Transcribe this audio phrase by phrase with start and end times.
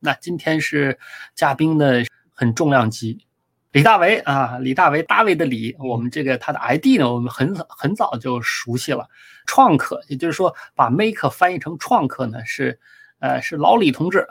[0.00, 0.98] 那今天是
[1.34, 3.18] 嘉宾的很重量级，
[3.72, 9.08] 李大为啊，李大为，大卫的李，我们这个他的 ID 呢，我们很很早就熟悉了。
[9.46, 12.78] 创客，也就是说把 Maker 翻译成创客呢，是
[13.18, 14.26] 呃是老李同志，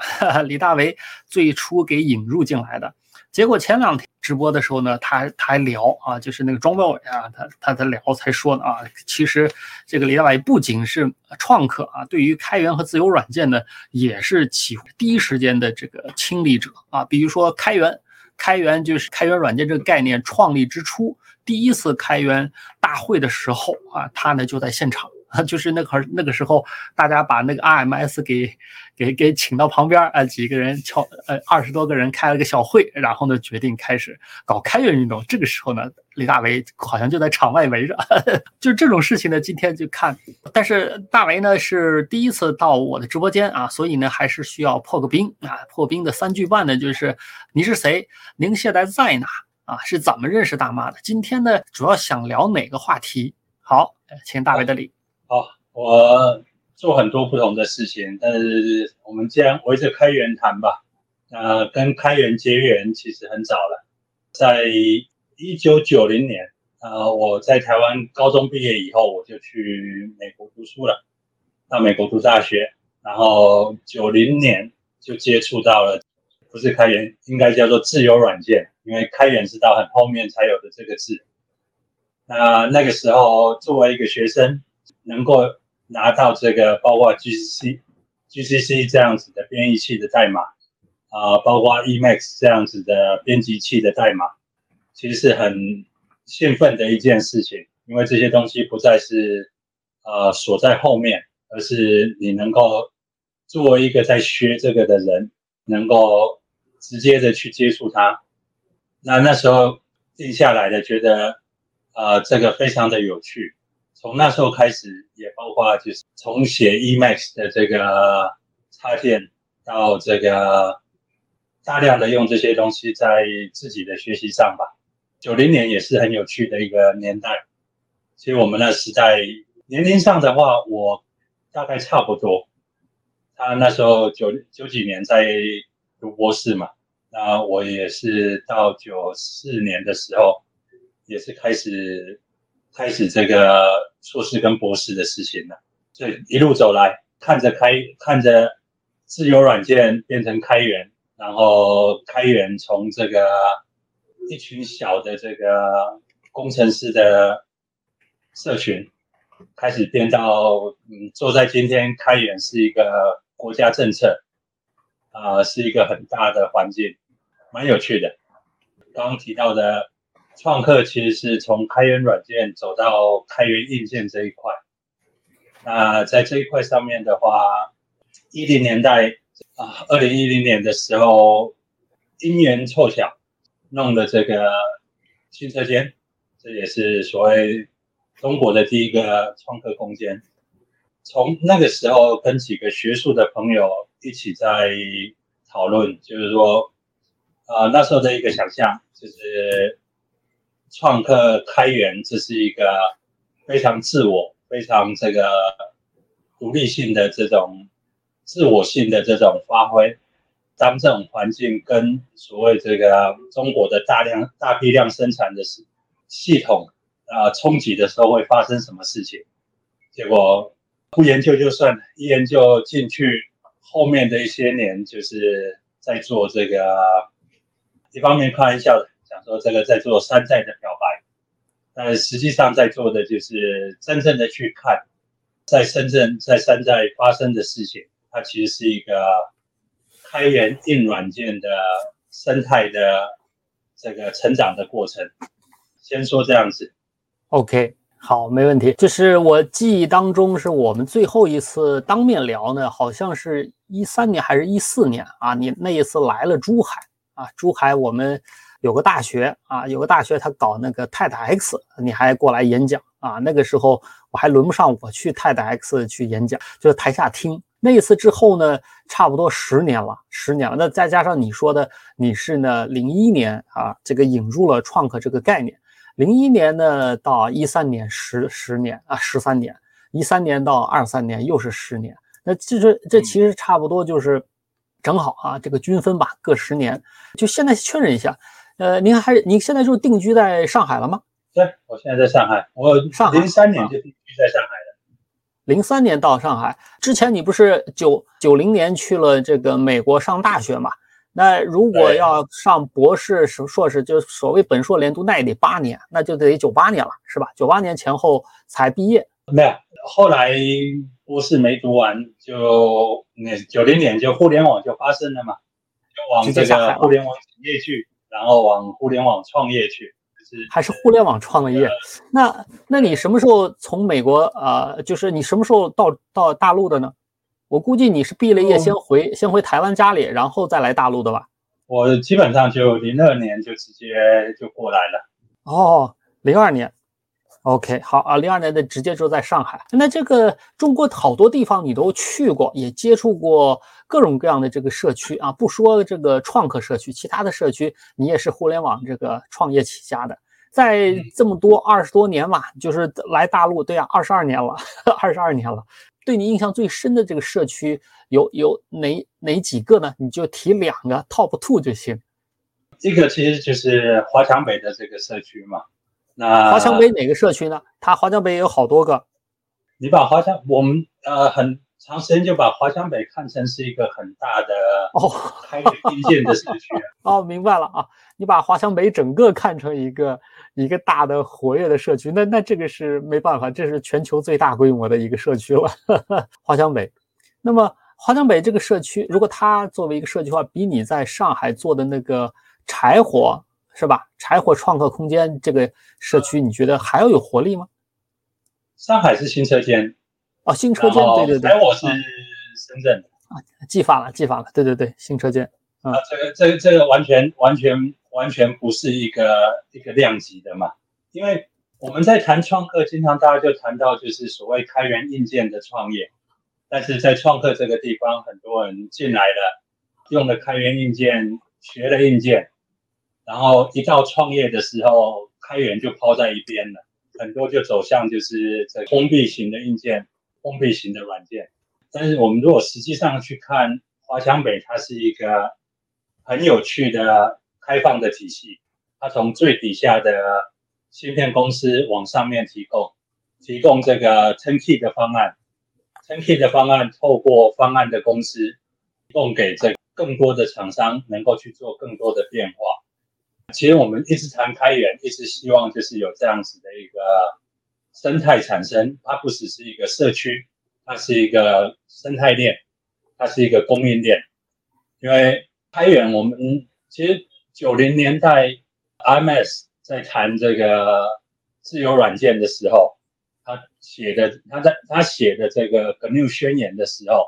[0.45, 2.93] 李大为最初给引入进来的。
[3.31, 9.49] 结果前两天直播的时候呢，他他还聊啊，就是那个庄彪伟啊，他他在聊才说呢啊，其实
[9.85, 11.09] 这个李大伟不仅是
[11.39, 17.05] 创客啊，对于开源和自由软件呢，也是起第一时间的这个亲历者啊。
[17.05, 17.97] 比如说开源，
[18.35, 22.51] 开源就是开源软件这个概念创立之初，第一次开源
[22.81, 25.09] 大会的时候啊，他呢就在现场。
[25.29, 28.51] 啊， 就是那会儿那个时候，大家把那个 RMS 给
[28.95, 35.23] 给给请到旁边啊，几个人敲呃二十多个人开了个小会，然后呢决定开始搞开源运动。
[35.27, 35.83] 这个时候呢，
[36.15, 37.97] 李大为好像就在场外围着，
[38.59, 40.17] 就这种事情呢，今天就看。
[40.53, 45.57] 但是大为呢是第一次到我的直播间啊，所以呢还是需要破个冰啊。
[45.69, 47.17] 破冰的三句半呢，就是
[47.53, 48.07] 你是谁？
[48.35, 49.27] 您现在在哪？
[49.65, 50.97] 啊，是怎么认识大妈的？
[51.03, 53.35] 今天呢主要想聊哪个话题？
[53.59, 53.93] 好，
[54.25, 54.96] 请大为的礼。
[55.29, 56.41] 好，我
[56.77, 60.85] 做很多不同的事情，但是我们既然围着开源谈吧，
[61.29, 63.85] 那跟开源结缘其实很早了，
[64.31, 64.63] 在
[65.35, 71.05] 一九九零年，呃，我在台湾高中毕业以后，我就去美国读书了，
[71.67, 72.71] 到美国读大学，
[73.03, 76.01] 然后九零年就接触到了，
[76.49, 81.21] 不是开源，应该叫做自由软件，因为开源是到很后面才有的这个字。
[82.25, 84.63] 那那个时候作为一个学生。
[85.07, 85.43] 能够
[85.87, 87.79] 拿到这个，包括 GCC、
[88.29, 90.41] GCC 这样子的编译器的代码，
[91.09, 94.25] 啊，包括 emac 这样子的编辑器的代码，
[94.93, 95.85] 其实是很
[96.25, 99.51] 兴奋的一件事情，因为这些东西不再是
[100.03, 102.91] 呃锁在后面，而是你能够
[103.47, 105.31] 作为一个在学这个的人，
[105.63, 106.41] 能够
[106.81, 108.21] 直接的去接触它。
[108.99, 109.79] 那那时候
[110.17, 111.39] 定下来的，觉得
[111.93, 113.55] 呃这个非常的有趣。
[113.99, 118.31] 从那时候开始，也包括就是从写 Emacs 的这个
[118.69, 119.31] 插件，
[119.65, 120.79] 到这个
[121.63, 124.77] 大量的用这些东西在自己的学习上吧。
[125.19, 127.47] 九零年也是很有趣的一个年代。
[128.15, 129.19] 其实我们那时代
[129.65, 131.03] 年龄上的话，我
[131.51, 132.47] 大概差不多。
[133.35, 135.33] 他那时候九九几年在
[135.99, 136.69] 读博士嘛，
[137.09, 140.43] 那我也是到九四年的时候，
[141.07, 142.21] 也是开始。
[142.77, 145.59] 开始这个硕士跟博士的事情了，
[145.93, 148.51] 这一路走来，看着开，看着
[149.05, 153.27] 自由软件变成开源，然后开源从这个
[154.29, 155.99] 一群小的这个
[156.31, 157.47] 工程师的
[158.35, 158.87] 社群，
[159.55, 164.23] 开始变到嗯，坐在今天开源是一个国家政策，
[165.09, 166.95] 啊，是一个很大的环境，
[167.51, 168.19] 蛮有趣的。
[168.93, 169.89] 刚刚提到的。
[170.39, 174.53] 创客其实是从开源软件走到开源硬件这一块。
[175.65, 177.73] 那在这一块上面的话，
[178.31, 179.09] 一零年代
[179.55, 181.55] 啊，二零一零年的时候，
[182.19, 183.17] 因缘凑巧
[183.69, 184.53] 弄的这个
[185.31, 185.93] 新车间，
[186.39, 187.67] 这也是所谓
[188.15, 190.21] 中国的第一个创客空间。
[191.03, 194.71] 从那个时候跟几个学术的朋友一起在
[195.49, 196.71] 讨论，就是说，
[197.45, 199.79] 啊，那时候的一个想象就是。
[200.69, 202.63] 创客开源，这是一个
[203.45, 205.29] 非常自我、非常这个
[206.39, 207.67] 独立性的这种
[208.25, 209.97] 自我性的这种发挥。
[210.57, 215.65] 当这种环境跟所谓这个中国的大量大批量生产的系
[216.07, 216.67] 系统
[217.05, 219.23] 啊冲击的时候，会发生什么事情？
[219.91, 220.55] 结果
[220.89, 223.29] 不研究就算了，一研究进去，
[223.59, 226.75] 后面的一些年就是在做这个，
[227.93, 228.89] 一方面开玩笑的。
[229.23, 231.03] 说这个在做山寨的表白，
[231.73, 234.81] 但实际上在做的就是真正的去看，
[235.45, 238.93] 在深圳在山寨发生的事情，它其实是一个
[240.09, 241.47] 开源硬软件的
[242.09, 243.07] 生态的
[243.75, 245.07] 这个成长的过程。
[245.81, 246.73] 先说这样子
[247.29, 248.73] ，OK，好，没问题。
[248.73, 255.33] 就是我记忆当中，是我们最后一次当面聊呢，好像是一三年还是一四年啊？
[255.35, 256.81] 你那一次来了珠海
[257.13, 257.27] 啊？
[257.35, 258.21] 珠海我们。
[258.67, 263.11] 有个大学啊，有个大学他搞那个泰达 X，你还过来演讲啊？
[263.11, 263.81] 那个时候
[264.11, 267.41] 我还轮不上我去泰达 X 去演讲，就是台下听。
[267.61, 268.59] 那一次之后呢，
[268.89, 270.57] 差不多十年了，十年了。
[270.59, 275.57] 那再加上你说的，你是呢零一年啊，这个引入了创客这个概念。
[275.95, 279.55] 零一年呢到一三年十十年啊，十三年，
[279.91, 281.95] 一三年到二三年又是十年。
[282.21, 284.21] 那其实这其实差不多就是。
[284.83, 286.81] 正好啊，这个均分吧，各十年。
[287.17, 288.17] 就现在确认一下，
[288.57, 291.01] 呃，您还是您现在就定居在上海了吗？
[291.33, 294.77] 对，我现在在上海，我上海零三年就定居在上海的。
[295.45, 300.71] 零三年到上海之前，你不是九九零年去了这个美国上大学嘛？
[301.13, 307.27] 那如果要上博士、硕硕士，就所谓本硕连读，那也得八年，那就得九八年了，是吧？
[307.35, 309.07] 九八年前后才毕业。
[309.31, 309.49] 没有，
[309.87, 310.35] 后来
[311.05, 315.35] 博士没读完，就那九零年就互联网就发生了嘛，
[315.95, 321.69] 就往这个互联网企业去，然后往互联网创业去，就是还是互联网创的业。
[322.11, 326.91] 那那你什么时候从美国呃，就是你什么时候到到大陆的呢？
[327.47, 331.27] 我估计你是毕了业哦先回先回台湾家里，然后再来大陆的吧？
[331.65, 333.87] 我基本上就零二年就直接
[334.39, 335.09] 就过来了。
[335.43, 336.73] 哦，零二年
[337.47, 339.65] ，OK，好啊，零二年的直接就在上海。
[339.71, 350.17] 那这个中国好多地方你都去过，也接触过各种各样的这个社区啊，不说这个创客社区，其他的社区你也是互联网这个创业起家的。
[350.51, 354.53] 在这么多二十多年嘛，就是来大陆，对啊，二十二年了，
[354.99, 355.63] 二十二年了。
[356.05, 357.79] 对你印象最深的这个社区
[358.09, 359.93] 有有哪哪几个呢？
[359.97, 361.97] 你就提两个 top two 就行。
[362.77, 365.61] 这个其实就是华强北的这个社区嘛。
[366.19, 367.61] 那华强北哪个社区呢？
[367.79, 369.05] 它华强北也有好多个。
[369.77, 374.53] 你把华强，我们呃很长时间就把华强北看成是一个很大的
[374.93, 375.07] 哦
[375.43, 376.73] 开源硬件的社区。
[377.03, 377.85] 哦，明白了啊！
[378.17, 380.19] 你把华强北整个看成一个
[380.55, 385.69] 一个大的活跃的社区，那那这个是没办法，这是全球最大规模的一个社区了。
[386.41, 386.91] 华强北，
[387.41, 392.33] 那么华强北这个社区，如果它作为一个社区的话，比你在上海做的那个
[392.65, 393.45] 柴火
[393.77, 394.09] 是吧？
[394.17, 397.67] 柴火创客空间这个社区，你觉得还要有活力吗？
[398.75, 399.95] 上海是新车间，
[400.45, 401.93] 哦，新车间，对对对，柴火是嗯
[402.57, 403.37] 深圳的啊。
[403.69, 405.47] 记反了，记反了，对对对，新车间。
[405.81, 410.71] 啊，这个这个这个完全完全完全不是一个一个量级的嘛，
[411.11, 411.47] 因为
[411.77, 416.11] 我们在谈创客，经常大家就谈到就是所谓开源硬件的创业，
[416.67, 419.63] 但是在创客这个地方，很多人进来了，
[420.09, 422.49] 用了开源硬件，学了硬件，
[423.27, 426.87] 然后一到创业的时候，开源就抛在一边了，
[427.19, 430.07] 很多就走向就是这封闭型的硬件，
[430.41, 431.49] 封闭型的软件。
[431.91, 435.51] 但是我们如果实际上去看华强北，它是一个
[436.23, 438.61] 很有趣的开放的体系，
[438.97, 440.13] 它从最底下的
[440.89, 442.93] 芯片公司往上面提供，
[443.41, 445.35] 提供这个 turnkey 的方案
[446.07, 448.55] ，turnkey 的方案透过方案的公司
[449.11, 452.86] 供给这更多的厂商能够去做更多的变化。
[453.53, 456.99] 其实我们一直谈开源，一直希望就是有这样子的一个
[457.93, 460.47] 生态产生，它不只是一个社区，
[460.85, 462.57] 它是一个生态链，
[463.17, 464.21] 它是一个供应链，
[464.99, 466.37] 因为开源，我们
[466.89, 468.49] 其实九零年代
[468.99, 471.07] IMS 在谈这个
[471.61, 472.97] 自由软件的时候，
[473.45, 477.25] 他写的他在他写的这个 GNU 宣言的时候，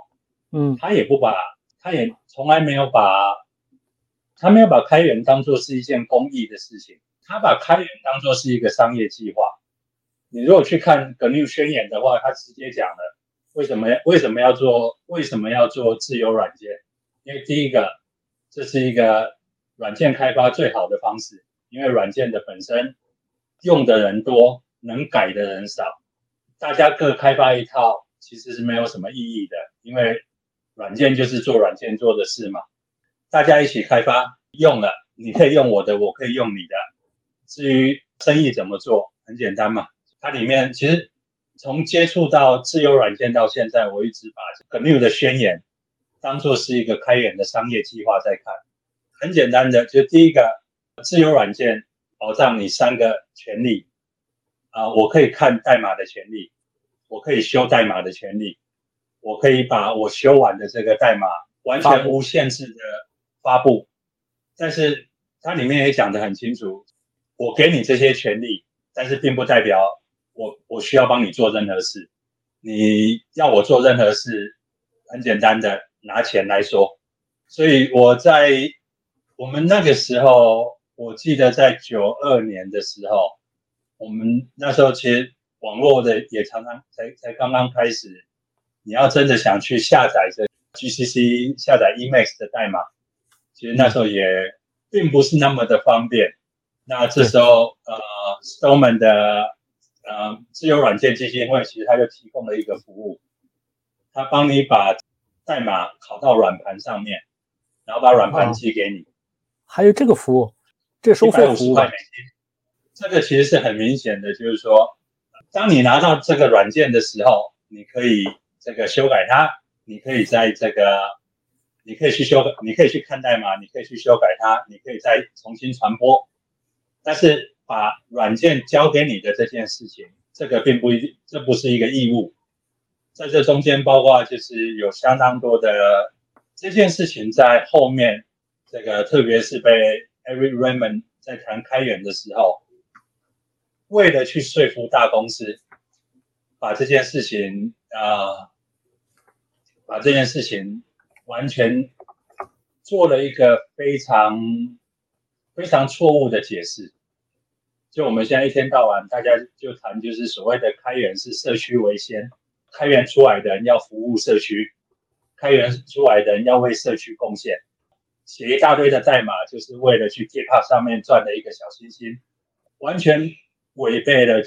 [0.51, 0.75] 嗯。
[0.75, 1.33] 他也不把，
[1.79, 3.33] 他也从来没有把，
[4.39, 9.43] 他没有把开源当做是一件公益的事情，他把开源当做是一个商业计划。
[10.29, 13.17] 你如果去看 GNU 宣言的话，他直接讲了
[13.53, 16.69] 为什么为什么要做为什么要做自由软件，
[17.23, 17.91] 因为第一个，
[18.49, 19.35] 这是一个
[19.75, 22.95] 软件开发最好的方式，因为软件的本身
[23.63, 25.83] 用的人多，能改的人少，
[26.59, 30.21] 大家各开发一套其实是没有什么意义的，因为
[30.75, 32.61] 软件就是做软件做的事嘛，
[33.31, 36.75] 大家一起开发用了，你可以用我的，我可以用你的。
[37.45, 39.87] 至于生意怎么做，很简单嘛，
[40.19, 41.11] 它里面其实
[41.57, 45.63] 从接触到自由软件到现在，我一直把 GNU 的宣言
[46.21, 48.53] 当做是一个开源的商业计划在看。
[49.11, 50.61] 很简单的，就第一个，
[51.03, 51.85] 自由软件
[52.17, 53.87] 保障你三个权利
[54.71, 56.51] 啊、我可以看代码的权利，
[57.07, 58.57] 我可以修代码的权利，
[59.19, 61.27] 我可以把我修完的这个代码
[61.63, 62.73] 完全无限制的
[63.41, 63.87] 发布。
[64.57, 65.07] 但是
[65.41, 66.85] 它里面也讲得很清楚，
[67.37, 69.79] 我给你这些权利，但是并不代表
[70.33, 72.09] 我我需要帮你做任何事。
[72.61, 74.55] 你要我做任何事，
[75.07, 76.99] 很简单的拿钱来说。
[77.47, 78.51] 所以我在
[79.37, 83.29] 我们那个时候，我记得在九二年的时候，
[83.97, 88.25] 我们那时候其实网络的也常常才才刚刚开始。
[88.83, 92.79] 你要真的想去下载这 GCC 下载 Emacs 的代码，
[93.59, 94.23] 其实那时候也
[94.89, 96.29] 并不是那么的方便。
[96.85, 97.99] 那这时候，呃
[98.41, 99.53] ，Stallman 的
[100.03, 103.19] 呃自由软件基金会其实它就提供了一个服务，
[104.13, 104.95] 它帮你把
[105.43, 107.19] 代码拷到软盘上面，
[107.83, 109.05] 然后把软盘寄给你。
[109.65, 110.53] 还有这个服务，
[111.01, 111.77] 这收费服务。
[112.93, 114.97] 这个其实是很明显的，就是说，
[115.51, 118.23] 当你拿到这个软件的时候，你可以
[118.61, 119.49] 这个修改它，
[119.83, 121.01] 你可以在这个，
[121.89, 126.29] 你可以去修改，你可以去看代码，你可以去修改它，你可以再重新传播。
[127.01, 132.35] 但是把软件交给你的这件事情，这个并不一定，这不是一个义务。
[133.11, 136.13] 在这中间，包括就是有相当多的
[136.55, 138.23] 这件事情在后面，
[138.67, 139.71] 这个特别是被
[140.25, 142.61] Every Raymond 在谈开源的时候，
[143.87, 145.59] 为了去说服大公司，
[146.59, 148.51] 把这件事情啊，
[149.87, 150.83] 把这件事情
[151.29, 151.91] 完全
[152.81, 154.39] 做了一个非常
[155.53, 156.91] 非常错误的解释。
[157.91, 162.31] 就我们现在一天到晚，大家就谈就是所谓的开源是社区为先，
[162.71, 164.73] 开源出来的人要服务社区，
[165.37, 167.59] 开源出来的人要为社区贡献，
[168.25, 172.19] 写一大堆的代码就是为了去 GitHub 上面赚的一个小星星，
[172.79, 173.29] 完全
[173.75, 174.43] 违背了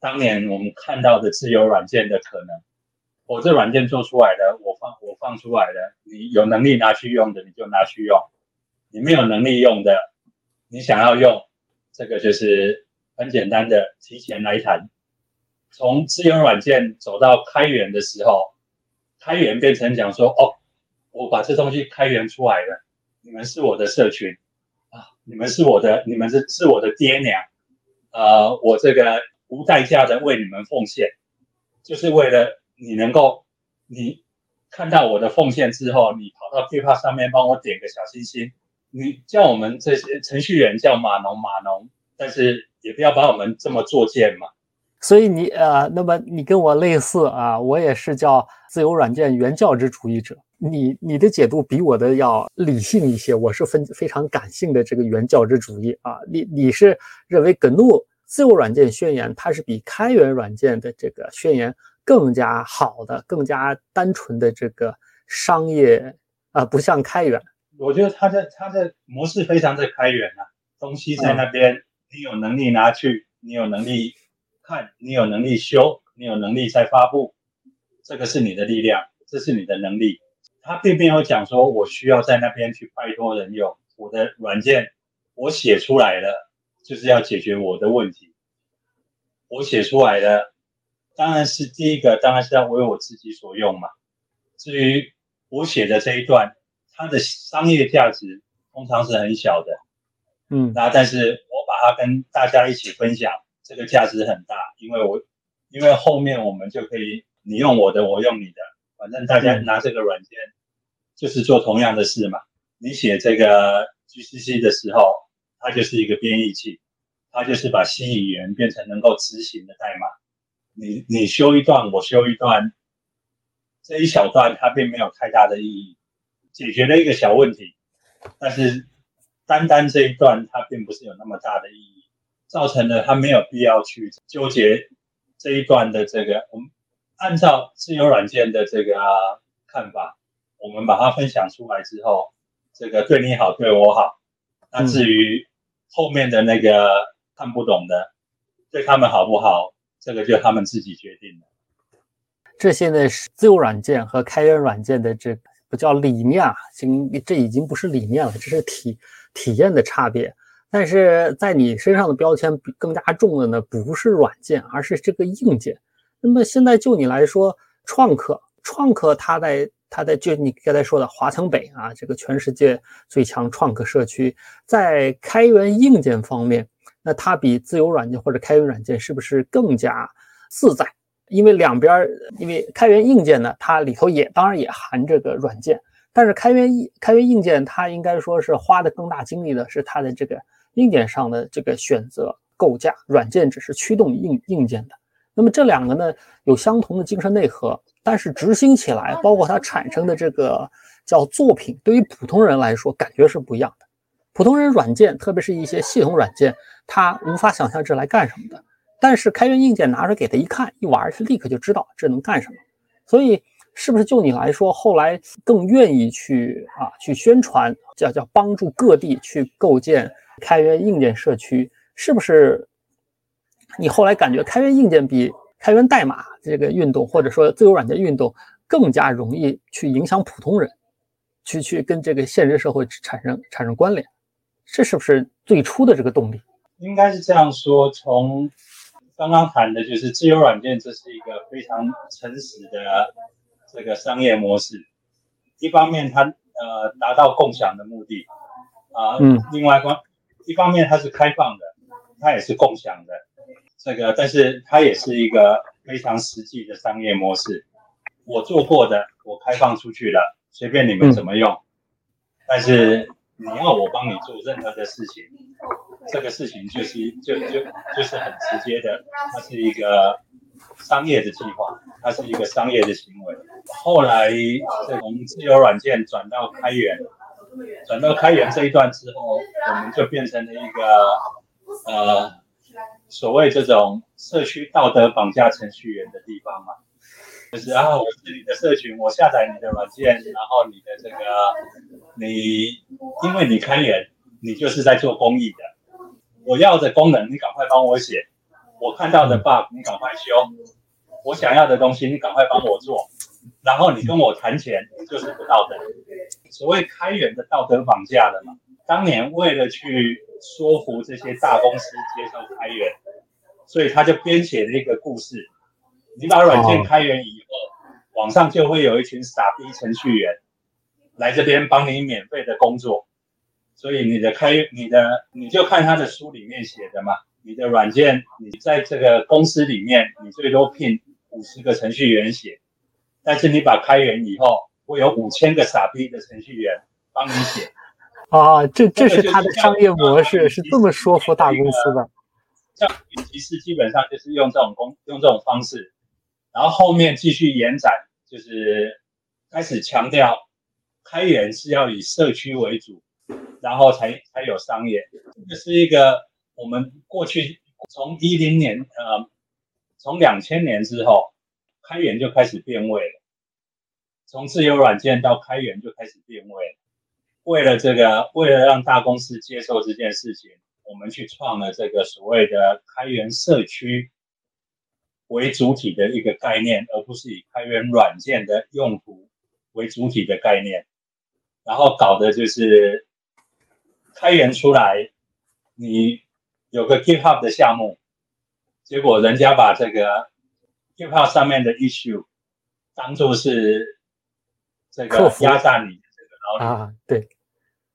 [0.00, 2.48] 当年我们看到的自由软件的可能。
[3.26, 8.18] 我这软件做出来的，我放放出来的，你有能力拿去用的你就拿去用，
[8.90, 9.96] 你没有能力用的，
[10.66, 11.40] 你想要用。
[11.92, 14.90] 这个就是很简单的，提前来谈。
[15.70, 18.52] 从资源软件走到开源的时候，
[19.20, 20.56] 开源变成讲说：“哦，
[21.12, 22.84] 我把这东西开源出来了，
[23.20, 24.36] 你们是我的社群
[24.90, 27.40] 啊，你们是我的，你们是是我的爹娘，
[28.10, 31.08] 呃，我这个无代价的为你们奉献，
[31.84, 33.44] 就是为了你能够，
[33.86, 34.24] 你
[34.72, 38.50] 看到我的奉献之后，你跑到 GitHub 上面帮我点个小心心。”
[38.94, 44.48] 你叫我们这些程序员叫码农码农，但是也不要把我们这么作贱嘛。
[45.00, 50.36] 所以你呃，那么你跟我类似啊，我也是叫自由软件原教旨主义者。
[50.58, 56.18] 你你的解读比我的要理性一些，我是分非常感性的这个原教旨主义啊。
[56.30, 61.74] 你你是认为 GNU 自由软件宣言它是比开源软件的这个宣言
[62.04, 66.16] 更加好的、更加单纯的这个商业
[66.52, 67.40] 啊，不像开源。
[67.78, 70.42] 我觉得它的它的模式非常的开源啊，
[70.78, 71.82] 东西在那边，
[72.12, 74.14] 你有能力拿去，你有能力
[74.62, 77.34] 看，你有能力修，你有能力再发布，
[78.04, 80.20] 这个是你的力量，这是你的能力。
[80.62, 84.92] 他并没有讲说我需要在那边去拜托人用我的软件，
[85.34, 86.50] 我写出来了
[86.84, 88.32] 就是要解决我的问题，
[89.48, 90.51] 我写出来的
[91.16, 93.88] 当然是第一个，当然是要为我自己所用嘛。
[94.58, 95.12] 至于
[95.48, 96.54] 我写的这一段。
[96.94, 99.72] 它的商业价值通常是很小的，
[100.50, 103.32] 嗯，那但是我把它跟大家一起分享，
[103.64, 105.20] 这个价值很大，因为我
[105.70, 108.60] 因为后面我们就可以你用我的，我用你的，
[108.98, 110.38] 反正大家拿这个软件
[111.16, 112.38] 就是做同样的事嘛。
[112.76, 115.14] 你写这个 GCC 的时候，
[115.58, 116.78] 它就是一个编译器，
[117.32, 120.06] 它就是把 C 语言变成能够执行的代码。
[120.74, 122.72] 你你修一段，我修一段，
[123.82, 125.96] 这一小段它并没有太大的意义。
[126.52, 127.76] 解决了一个小问题，
[128.38, 128.86] 但是
[129.46, 132.04] 单单这一段它并不是有那么大的意义，
[132.46, 134.88] 造成了他没有必要去纠结
[135.38, 136.46] 这一段的这个。
[136.52, 136.70] 我们
[137.16, 138.94] 按照自由软件的这个
[139.66, 140.18] 看法，
[140.58, 142.34] 我们把它分享出来之后，
[142.74, 144.20] 这个对你好，对我好。
[144.70, 145.48] 那至于
[145.90, 146.90] 后面的那个
[147.34, 148.12] 看不懂的，
[148.70, 149.71] 对他们好不好，
[150.02, 151.46] 这个就他们自己决定了。
[152.58, 155.38] 这现在是自由软件和开源软件的这。
[155.68, 158.98] 不叫理念啊，经这已经不是理念了，这是体
[159.32, 160.30] 体验的差别。
[160.70, 165.80] 但是在你身上的标签更加重的呢，不是软件，而是这个硬件。
[166.20, 167.56] 那么现在就你来说，
[167.86, 172.78] 创客，创客他在他在就你刚才说的华强北啊，这个全世界
[173.08, 176.68] 最强创客社区，在开源硬件方面，
[177.02, 180.08] 那它比自由软件或者开源软件是不是更加
[180.48, 180.86] 自在？
[181.28, 182.06] 因为两边，
[182.38, 185.80] 因为开源硬件呢，它里头也当然也含这个软件，
[186.12, 190.38] 但是开源硬开源硬件它应该说是花的更大精力的是它的这个
[190.74, 194.94] 硬件上的这个选择构架，软件只是驱动硬硬件的。
[195.32, 196.12] 那么这两个呢
[196.44, 200.70] 有相同的精神内核，但是执行起来，包括它产生的这个
[201.06, 203.86] 叫作品，对于普通人来说感觉是不一样的。
[204.34, 206.54] 普通人软件，特别是一些系统软件，
[206.86, 208.64] 他无法想象这来干什么的。
[209.00, 212.54] 但是开源硬件拿出来给他一看一玩，他立刻就知道这能干什么。
[213.06, 213.42] 所以，
[213.74, 220.10] 是不是就你来说，后来更愿意去啊去宣传，叫叫帮助各地去构建
[220.40, 221.70] 开源硬件社区？
[221.94, 222.66] 是不是？
[223.78, 228.34] 你后来感觉开源硬件比开源代码这个运动，或者说自由软件运动
[228.66, 230.70] 更加容易去影响普通人？
[231.44, 234.06] 去去跟这个现实社会产生产生关联，
[234.66, 236.40] 这是不是最初的这个动力？
[236.78, 237.90] 应该是这样说。
[237.90, 238.50] 从
[239.16, 243.14] 刚刚谈的就是自由软件，这是一个非常诚实的
[243.72, 244.76] 这个商业模式。
[245.60, 248.26] 一方面，它呃达到共享的目的
[248.92, 250.00] 啊，嗯，另外方
[250.46, 251.64] 一方面它是开放的，
[252.20, 253.14] 它也是共享的。
[253.78, 257.66] 这个，但是它也是一个非常实际的商业模式。
[258.24, 261.60] 我做过的，我开放出去了，随便你们怎么用。
[262.46, 265.24] 但是你要我帮你做任何的事情，
[266.08, 267.64] 这个事情就是就就
[267.96, 270.20] 就是很直接的，它是一个
[270.76, 273.36] 商业的计划，它是一个商业的行为。
[273.82, 274.30] 后来
[274.86, 276.98] 从自由软件转到开源，
[277.86, 282.32] 转到开源这一段之后，我们就变成了一个呃
[283.08, 286.74] 所谓这种社区道德绑架程序员的地方嘛。
[287.52, 291.16] 就是啊，我是你的社群，我下载你的软件，然后你的这个，
[292.18, 292.64] 你
[293.24, 294.08] 因为你开源，
[294.40, 295.58] 你就是在做公益的。
[296.46, 298.14] 我要的功能，你赶快帮我写；
[298.80, 300.32] 我看到的 bug，你赶快修；
[301.26, 303.10] 我想要的东西，你赶快帮我做。
[303.62, 305.76] 然后你跟我谈钱，就是不道德。
[306.50, 308.54] 所谓开源的道德绑架的嘛。
[308.86, 310.24] 当年为了去
[310.56, 312.92] 说服这些大公司接受开源，
[313.66, 315.50] 所以他就编写了一个故事。
[316.18, 320.34] 你把软件开源以后，网上就会有一群傻逼程序员
[321.16, 323.06] 来这边帮你免费的工作，
[323.74, 331.00] 所以你的开你的你就看他的书里面写的嘛，你的软件你在这个公司里面，你最多聘
[331.30, 332.60] 五十个程序员写，
[333.22, 337.72] 但是你把开源以后，会有五千个傻逼的程序员帮你写。
[338.28, 342.08] 啊，这这是他的商业模式，是这么说服大公司的。
[342.74, 345.92] 像云骑士基本上就是用这种工用这种方式。
[346.52, 347.90] 然后后面继续延展，
[348.26, 349.00] 就是
[349.50, 350.38] 开始强调
[351.02, 353.02] 开源是要以社区为主，
[353.62, 355.02] 然后才才有商业。
[355.48, 356.20] 这是一个
[356.54, 359.30] 我们过去从一零年呃，
[359.96, 361.32] 从两千年之后，
[361.82, 363.22] 开源就开始变味了。
[364.26, 366.78] 从自由软件到开源就开始变味。
[367.44, 370.50] 为了这个，为了让大公司接受这件事情，
[370.84, 374.12] 我们去创了这个所谓的开源社区。
[375.32, 379.28] 为主体的一个概念，而不是以开源软件的用途
[379.72, 380.86] 为主体的概念，
[381.64, 383.06] 然后搞的就是
[384.14, 385.10] 开源出来，
[385.74, 386.20] 你
[386.70, 387.98] 有个 GitHub 的项目，
[388.84, 390.30] 结果人家把这个
[390.96, 392.26] GitHub 上面的 issue
[392.94, 393.98] 当做是
[394.90, 397.28] 这个压榨你的这个劳力，对，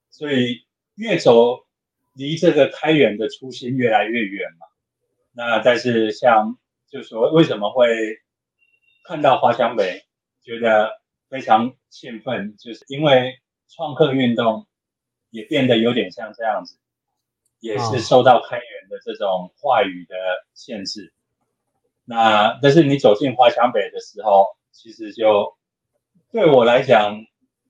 [0.09, 1.65] 所以越走
[2.13, 4.65] 离这个开源的初心越来越远嘛。
[5.33, 6.57] 那但是像
[6.97, 7.85] 就说为什么会
[9.03, 10.03] 看到华强北
[10.41, 13.37] 觉得非常兴奋，就是因为
[13.69, 14.65] 创客运动
[15.29, 16.79] 也变得有点像这样子，
[17.59, 20.15] 也是受到开源的这种话语的
[20.55, 21.13] 限制。
[22.03, 25.55] 那但是你走进华强北的时候，其实就
[26.31, 27.15] 对我来讲，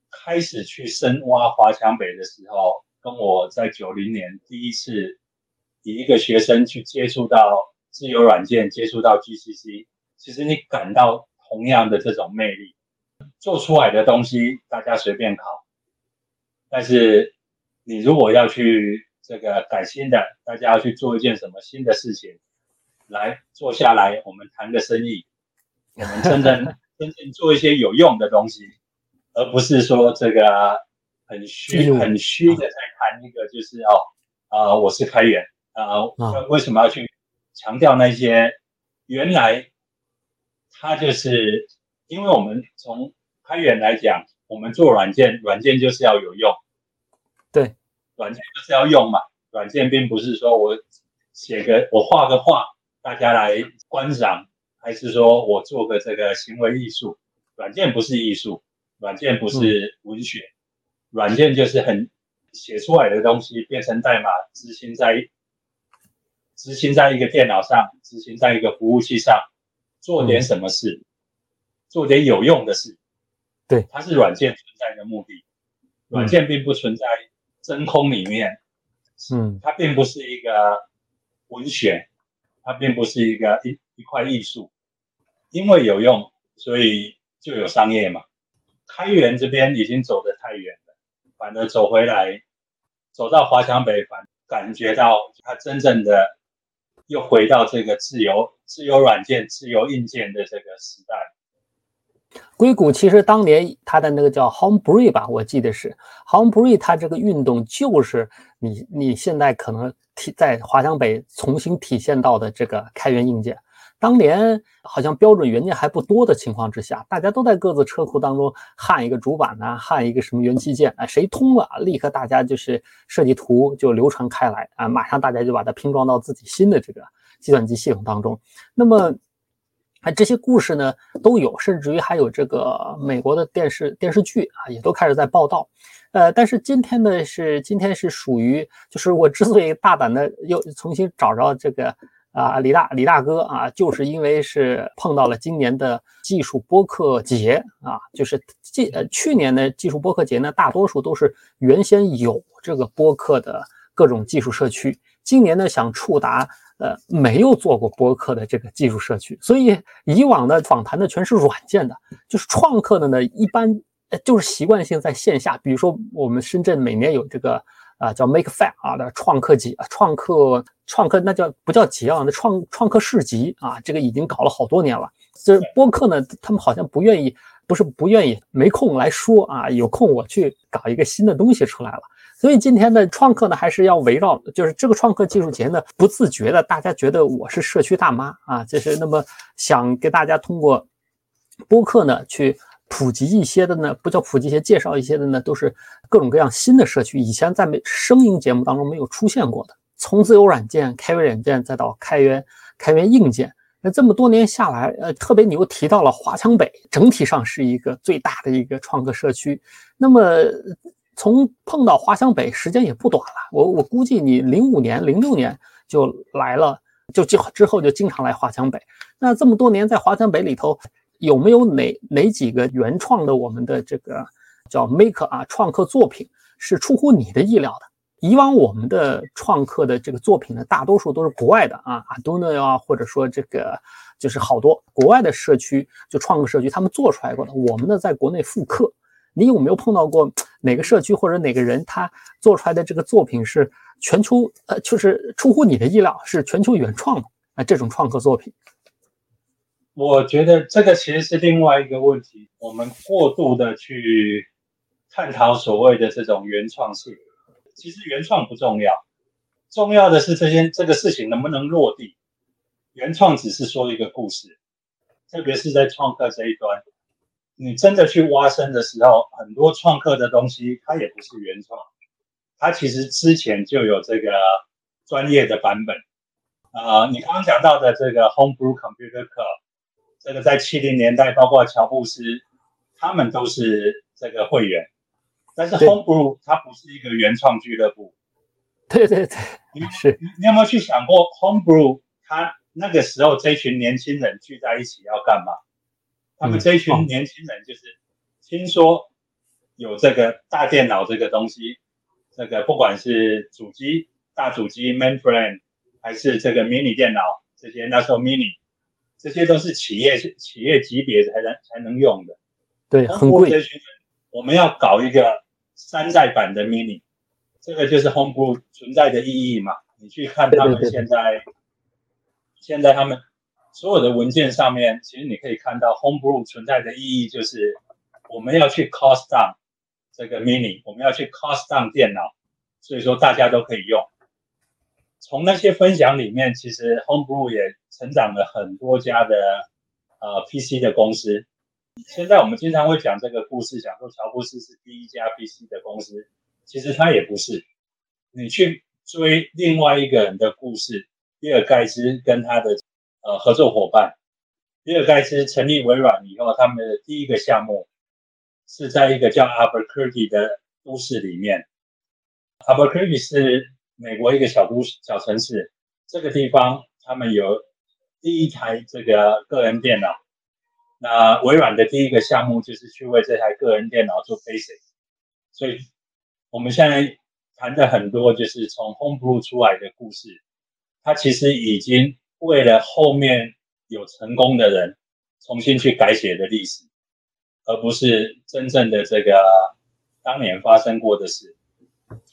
[0.09, 5.19] 开始去深挖华强北的时候，跟我在九零年第一次
[5.83, 7.73] 以一个学生去接触到。
[7.97, 12.75] 自由软件接触到 GCC，其实你感到同样的这种魅力，
[13.39, 15.43] 做出来的东西大家随便考，
[16.69, 17.33] 但是
[17.83, 22.37] 你如果要去这个改新的，大家要去做一件什么新的事情，
[23.07, 25.25] 来做下来，我们谈个生意，
[25.95, 26.65] 我们真正
[26.99, 28.61] 真正做一些有用的东西，
[29.33, 30.77] 而不是说这个
[31.25, 33.97] 很虚很虚的在谈一个就是哦
[34.49, 36.05] 啊我是开源啊
[36.49, 37.06] 为什么要去？
[37.57, 38.51] 强调那些
[39.07, 39.71] 原来
[40.71, 41.67] 它就是
[42.05, 46.53] 因为我们从开源来讲，我们做软件，软件就是要有用，
[47.51, 47.75] 对，
[48.15, 49.19] 软件就是要用嘛。
[49.49, 50.77] 软件并不是说我
[51.33, 52.63] 写个我画个画，
[53.01, 53.55] 大家来
[53.87, 54.45] 观赏，
[54.77, 57.17] 还是说我做个这个行为艺术。
[57.55, 58.61] 软件不是艺术，
[58.99, 60.43] 软件不是文学，
[61.09, 62.11] 软件就是很
[62.53, 65.27] 写出来的东西变成代码执行在。
[66.57, 69.39] 执行在一个电脑上，执行在一个服务器上，
[70.01, 71.03] 做点什么事，
[71.87, 72.97] 做点有用的事。
[73.67, 75.45] 对，它是软件存在的目的。
[76.07, 77.05] 软件并不存在
[77.61, 78.59] 真空里面，
[79.31, 80.79] 嗯，它并不是一个
[81.49, 82.09] 文学，
[82.63, 84.71] 它并不是一个一一块艺术。
[85.51, 88.21] 因为有用，所以就有商业嘛。
[88.87, 90.97] 开源这边已经走得太远了，
[91.37, 92.41] 反而走回来，
[93.11, 96.36] 走到华强北，反感觉到它真正的。
[97.07, 101.15] 又回到这个自由、自由软件、自由硬件的这个时代。
[102.55, 105.95] 硅谷其实当年它的那个叫 Homebrew 吧，我记得是
[106.27, 113.57] Homebrew，它这个运动就是你你现在可能体在华强北重新体现到的这个开源硬件。
[113.99, 127.01] 当年好像标准元件还不多的情况之下，大家都在各自车库当中焊一个主板呢，焊一个什么元器件，哎，谁通了，立刻大家就是设计图就流传开来啊，马上大家就把它拼装到自己新的这个
[127.39, 128.39] 计算机系统当中。
[128.75, 129.11] 那么，
[130.01, 135.67] 哎，这些故事呢都有，甚至于还有这个美国的电视电视剧啊，也都开始在报道。
[136.11, 141.95] 呃，但是今天呢是今天是属于，就是我之所以大胆的又重新找着这个。
[142.37, 153.63] 啊，李大李大哥啊，就是因为是碰到了今年的技术播客节啊，就是技呃去年的技术播客节呢，大多数都是原先有这个播客的
[153.95, 156.47] 各种技术社区，今年呢想触达
[156.77, 161.95] 呃没有做过播客的这个技术社区，所以以往的访谈的全是软件的，
[162.27, 163.67] 就是创客的呢一般
[164.09, 167.59] 呃就是习惯性在线下，比如说我们深圳每年有这个。
[167.97, 172.23] 啊，叫 Make Fair 啊的创客节，创客创客那叫不叫节啊？
[172.25, 175.09] 那创创客市集啊，这个已经搞了好多年了。
[175.43, 179.69] 这播客呢，他们好像不愿意，不是不愿意，没空来说啊。
[179.69, 182.01] 有空我去搞一个新的东西出来了。
[182.39, 189.23] 所以今天的创客呢，还是要围绕，就是这个创客技术节呢，不自觉的，大家觉得我是社区大妈啊，就是那么
[189.55, 190.87] 想给大家通过
[191.67, 192.57] 播客呢去。
[192.89, 195.75] 普及一些的呢，不叫普及一些，介绍一些的呢，都是
[196.07, 199.75] 各种各样新的社区，以前在没声音节目当中没有出现过的。
[199.97, 202.45] 从自由软件、开源软件，再到开源
[202.77, 209.61] 开源硬件，那这么多年下来，呃，特别你又提到了华强北，整体上是一个最大的一个创客社区。
[209.97, 210.21] 那么
[211.15, 216.79] 从碰到华强北时间也不短了，我我估计你零五年、零六年就来了，
[217.13, 218.79] 就之之后就经常来华强北。
[219.19, 220.79] 那这么多年在华强北里头。
[221.19, 224.25] 有没有哪哪几个原创的我们的这个
[224.69, 226.27] 叫 make 啊创客作品
[226.57, 227.85] 是出乎你的意料的？
[228.27, 233.79] 以往我们的创客的这个作品呢，大多数都是国外的啊，Arduino 啊，或者说这个
[234.17, 238.91] 就是好多国外的社区就创客社区他们做出来过的，我们呢在国内复刻。
[239.33, 248.51] 你有没有碰到过哪个社区或者哪个人他做出来的这个作品是全球呃就是出乎你的意料是全球原创的啊这种创客作品？
[249.99, 254.47] 我觉得这个其实是另外一个问题，我们过度的去
[255.09, 257.15] 探讨所谓的这种原创性，
[257.73, 258.93] 其实原创不重要，
[259.71, 262.15] 重要的是这些这个事情能不能落地。
[262.93, 264.59] 原创只是说一个故事，
[265.31, 266.83] 特别是在创客这一端，
[267.55, 271.79] 你真的去挖深的时候，很多创客的东西它也不是原创，
[272.59, 274.29] 它其实之前就有这个
[275.07, 275.95] 专业的版本。
[276.71, 279.66] 啊，你刚刚讲到的这个 Homebrew Computer Club。
[280.27, 282.21] 这个在七零年代，包括乔布斯，
[282.97, 284.85] 他们都是这个会员。
[285.55, 288.13] 但是 Homebrew 它不是一个原创俱乐部。
[288.89, 289.37] 对对对，
[289.89, 290.19] 是。
[290.37, 295.53] 你有没有去想过 Homebrew 他那个时候这群年轻人聚在一起要干嘛？
[296.37, 297.79] 他们这群年轻人就是
[298.45, 299.09] 听说
[299.77, 301.77] 有这个大电脑这个东西，
[302.35, 305.61] 这个不管是主机、大主机 Mainframe，
[306.01, 307.21] 还是这个 Mini 电脑
[307.55, 308.57] 这些，那时候 Mini。
[309.17, 312.37] 这些都是企业企业级别才能才能用的，
[312.89, 313.51] 对，很贵。
[314.29, 315.43] 我们要搞一个
[315.75, 317.01] 山寨版的 Mini，
[317.59, 319.73] 这个就是 Homebrew 存在的意义嘛？
[319.99, 321.43] 你去看他们现在，
[322.59, 323.17] 现在他们
[323.73, 327.73] 所有的文件上面，其实你可以看到 Homebrew 存在的意义就是
[328.29, 329.55] 我们要去 cost down
[330.11, 332.35] 这个 Mini，我们要去 cost down 电脑，
[332.79, 333.99] 所以说大家都可以用。
[335.29, 337.59] 从那些分享里面，其实 Homebrew 也
[337.91, 339.35] 成长了很多家的
[340.21, 341.45] 呃 PC 的公司。
[342.07, 346.29] 现在我们经常会讲这个故事，讲说乔布斯是第一家 PC 的公司，
[346.63, 347.65] 其实他也不是。
[348.31, 351.09] 你去追另外一个人的故事，
[351.41, 352.69] 比尔盖茨跟他的
[353.21, 354.13] 呃合作伙伴，
[354.85, 357.89] 比尔盖茨成立微软以后，他们的第一个项目
[358.65, 361.67] 是在一个叫 Albuquerque 的都市里面。
[362.59, 363.67] Albuquerque 是
[363.99, 365.71] 美国一个小都小城市，
[366.05, 367.57] 这个地方他们有
[368.21, 370.07] 第一台这个个人电脑。
[370.99, 374.79] 那微软的第一个项目就是去为这台个人电脑做 basic。
[375.51, 375.79] 所以
[376.51, 377.17] 我们现在
[377.55, 380.29] 谈的很多就是从 Homebrew 出来的故事，
[381.03, 383.55] 它其实已经为了后面
[383.87, 384.95] 有成功的人
[385.39, 386.83] 重新去改写的历史，
[387.65, 389.43] 而不是真正的这个
[390.21, 391.55] 当年发生过的事。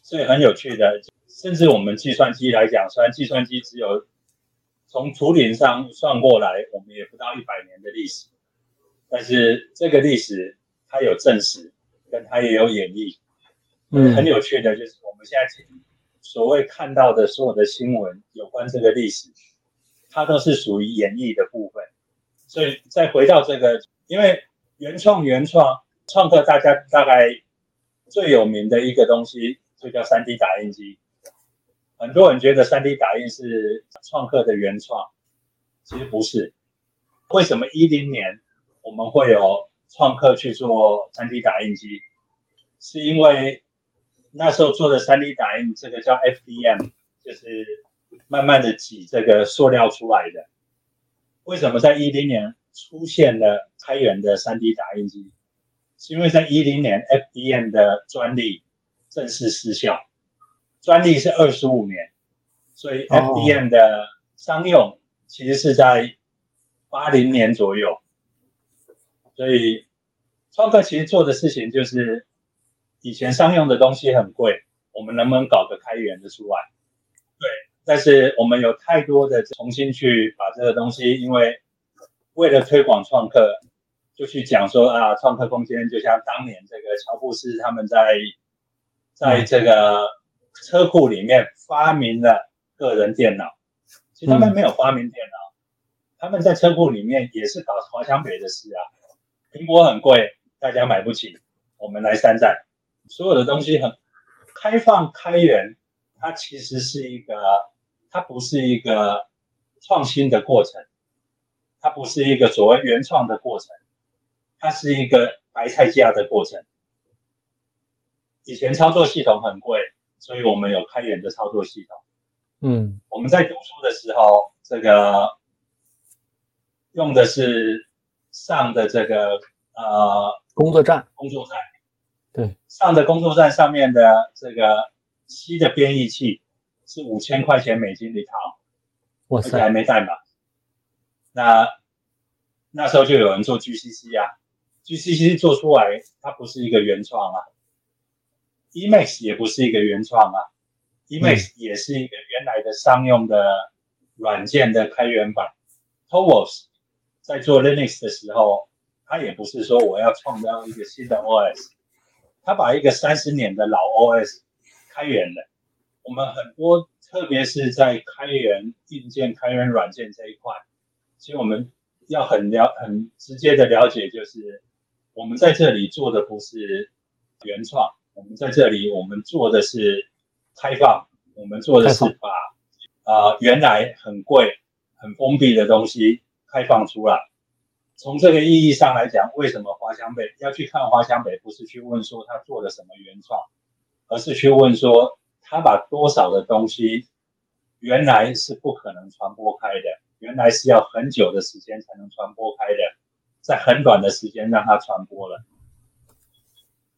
[0.03, 1.01] 所以很有趣的。
[1.35, 4.07] 甚至我们计算机来讲，虽然计算机只有
[4.87, 8.29] 从图灵上算过来，我们也不到一百年的历史，
[9.09, 10.57] 但是这个历史
[10.89, 11.73] 它有证实，
[12.09, 13.19] 跟它也有演绎。
[13.91, 15.65] 嗯，很有趣的就是我们现在
[16.21, 19.29] 所谓看到的所有的新闻有关这个历史，
[20.11, 21.83] 它都是属于演绎的部分。
[22.47, 24.45] 所以再回到这个，因为
[24.79, 27.29] 原创原创创客，大家大概
[28.09, 30.99] 最有名的一个东西就叫三 D 打印机。
[31.97, 35.11] 很多人觉得三 D 打印是创客的原创，
[35.85, 36.53] 其实不是。
[37.31, 38.41] 为什么一零年
[38.83, 42.01] 我们会有创客去做三 D 打印机？
[42.81, 43.65] 是因为
[44.33, 46.91] 那时候做的三 D 打印，这个叫 FDM，
[47.25, 47.67] 就是
[48.27, 50.47] 慢慢的挤这个塑料出来的。
[51.45, 55.31] 为什么在一零年出现了开源的三 D 打印机？
[55.97, 58.63] 是因为在一零年 FDM 的专利
[59.09, 59.99] 正式失效。
[60.85, 62.13] 专利是二十五年，
[62.75, 66.15] 所以 FDM 的商用其实是在
[66.91, 68.03] 八零年左右。
[69.35, 69.87] 所以
[70.53, 72.27] 创客其实做的事情就是，
[73.01, 76.59] 以前商用的东西很贵，我们能不能搞个开源的出来？
[77.41, 77.49] 对，
[77.87, 81.63] 但是我们有太多的重新去把这个东西，因为
[82.35, 83.55] 为了推广创客，
[84.15, 88.19] 就去讲说啊，创客空间就像当年这个乔布斯他们在
[89.15, 90.23] 在这个。
[90.65, 93.55] 车库里面发明了个人电脑，
[94.15, 95.53] 其实他们没有发明电脑，
[96.19, 98.81] 他们在车库里面也是搞华强北的事啊。
[99.53, 101.39] 苹果很贵，大家买不起，
[101.77, 102.65] 我们来山寨，
[103.09, 103.95] 所有的东西很
[104.55, 105.77] 开放开源，
[106.19, 107.35] 它其实是一个，
[108.11, 109.29] 它不是一个
[109.83, 110.83] 创新的过程，
[111.79, 113.69] 它不是一个所谓原创的过程，
[114.59, 116.65] 它是一个白菜价的过程。
[118.45, 119.79] 以前操作系统很贵。
[120.25, 121.99] 所以我们有开源的操作系统。
[122.61, 125.37] 嗯，我们在读书的时候，这个
[126.93, 127.87] 用的是
[128.31, 129.39] 上的这个
[129.75, 131.59] 呃工作站，工作站。
[132.33, 134.91] 对，上的工作站上面的这个
[135.27, 136.41] C 的编译器
[136.87, 138.33] 是五千块钱美金一套，
[139.29, 140.15] 哇塞，还没代码。
[141.33, 141.69] 那
[142.71, 144.41] 那时候就有人做 GCC 啊
[144.87, 147.41] ，GCC 做出来它不是一个原创啊。
[148.75, 150.39] Emacs 也不是一个原创啊
[151.09, 153.73] ，Emacs 也是一个原来的商用的
[154.17, 155.47] 软件的开源版。
[156.11, 156.67] Torvalds
[157.23, 158.69] 在做 Linux 的时候，
[159.07, 161.69] 他也不是说我要创造一个新的 OS，
[162.43, 164.43] 他把一个三十年的老 OS
[164.91, 165.49] 开源了。
[166.03, 170.53] 我们很多，特别是在开源硬件、开源软件这一块，
[171.17, 171.71] 其实我们
[172.09, 174.63] 要很了、很直接的了解，就是
[175.13, 176.91] 我们在这里做的不是
[177.45, 177.89] 原创。
[178.15, 180.09] 我们在这里，我们做的是
[180.57, 182.29] 开放，我们做的是把
[183.03, 184.57] 啊原来很贵、
[184.95, 187.19] 很封闭的东西开放出来。
[187.97, 191.39] 从这个意义上来讲，为什么华强北要去看华强北？
[191.39, 193.41] 不是去问说他做了什么原创，
[194.07, 197.09] 而是去问说他把多少的东西
[197.81, 202.79] 原来是不可能传播开的，原来是要很久的时间才能传播开的，
[203.41, 205.43] 在很短的时间让它传播了。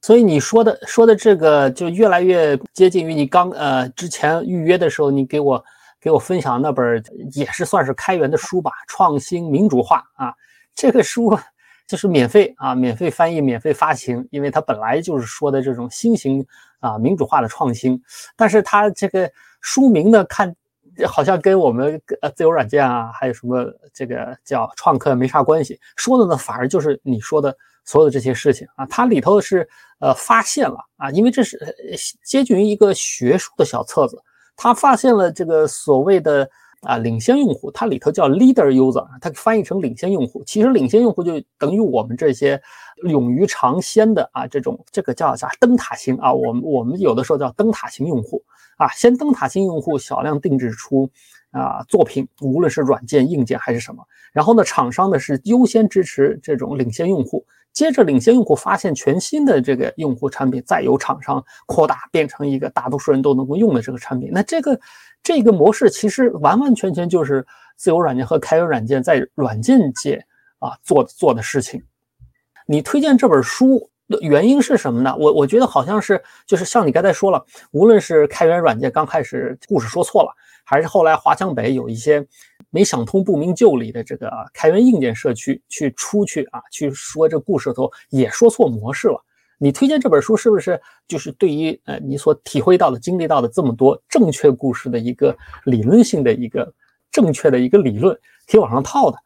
[0.06, 5.64] 所以你说的说的这个就越来越接近于你刚呃之前预约的时候，你给我
[6.00, 10.32] 给我分享那本也是算是开源的书吧，创新民主化啊，
[10.76, 11.36] 这个书
[11.88, 16.46] 就是免费啊，免费翻译，免费发行，因为它本来就是说的这种新型
[16.78, 18.00] 啊民主化的创新，
[18.36, 19.28] 但是它这个
[19.60, 20.54] 书名呢，看
[21.04, 27.56] 好像跟我们呃自由软件啊，还有什么这个叫创客没啥关系，说的呢反而就是你说的。
[27.88, 29.68] 所有的这些事情啊，它里头是
[30.00, 31.56] 呃发现了啊，因为这是
[32.24, 34.20] 接近于一个学术的小册子，
[34.56, 42.60] 他发现了这个所谓的啊领先用户，它里头叫 leader user，它翻译成领先用户，其实领先用户就等于我们这些
[43.04, 48.42] 勇于尝鲜的啊这种这个叫啥灯塔型啊，我们我们有的时候叫灯塔型用户
[48.76, 51.10] 啊，先灯塔型用户小量定制出
[51.50, 57.46] 啊作品，无论是软件硬件还是什么，然后呢厂商呢是优先支持这种领先用户。
[57.72, 64.30] 接着，领先用户发现全新的这个用户产品，再由厂商扩大变成一个大多数人都能够用的这个产品。
[64.32, 64.80] 那这个
[65.22, 70.24] 这个模式其实完完全全就是自由软件和开源软件在软件界
[70.58, 71.82] 啊做做的事情。
[72.66, 75.16] 你推荐这本书的原因是什么呢？
[75.16, 80.30] 我我觉得好像是就是像你刚才说了，无论是开源软件刚开始故事说错了，
[80.64, 82.26] 还是后来华强北有一些。
[82.70, 89.18] 没想通不明就里的这个开源硬件社区去出去啊，去说这故事的时候也说错模式了。
[89.56, 96.70] 你推荐这本书是不是就是对于呃你所体会到的、经历到的这么多正确故事的一个理论性的一个
[97.10, 98.14] 正确的一个理论
[98.46, 99.16] 可以往上套的？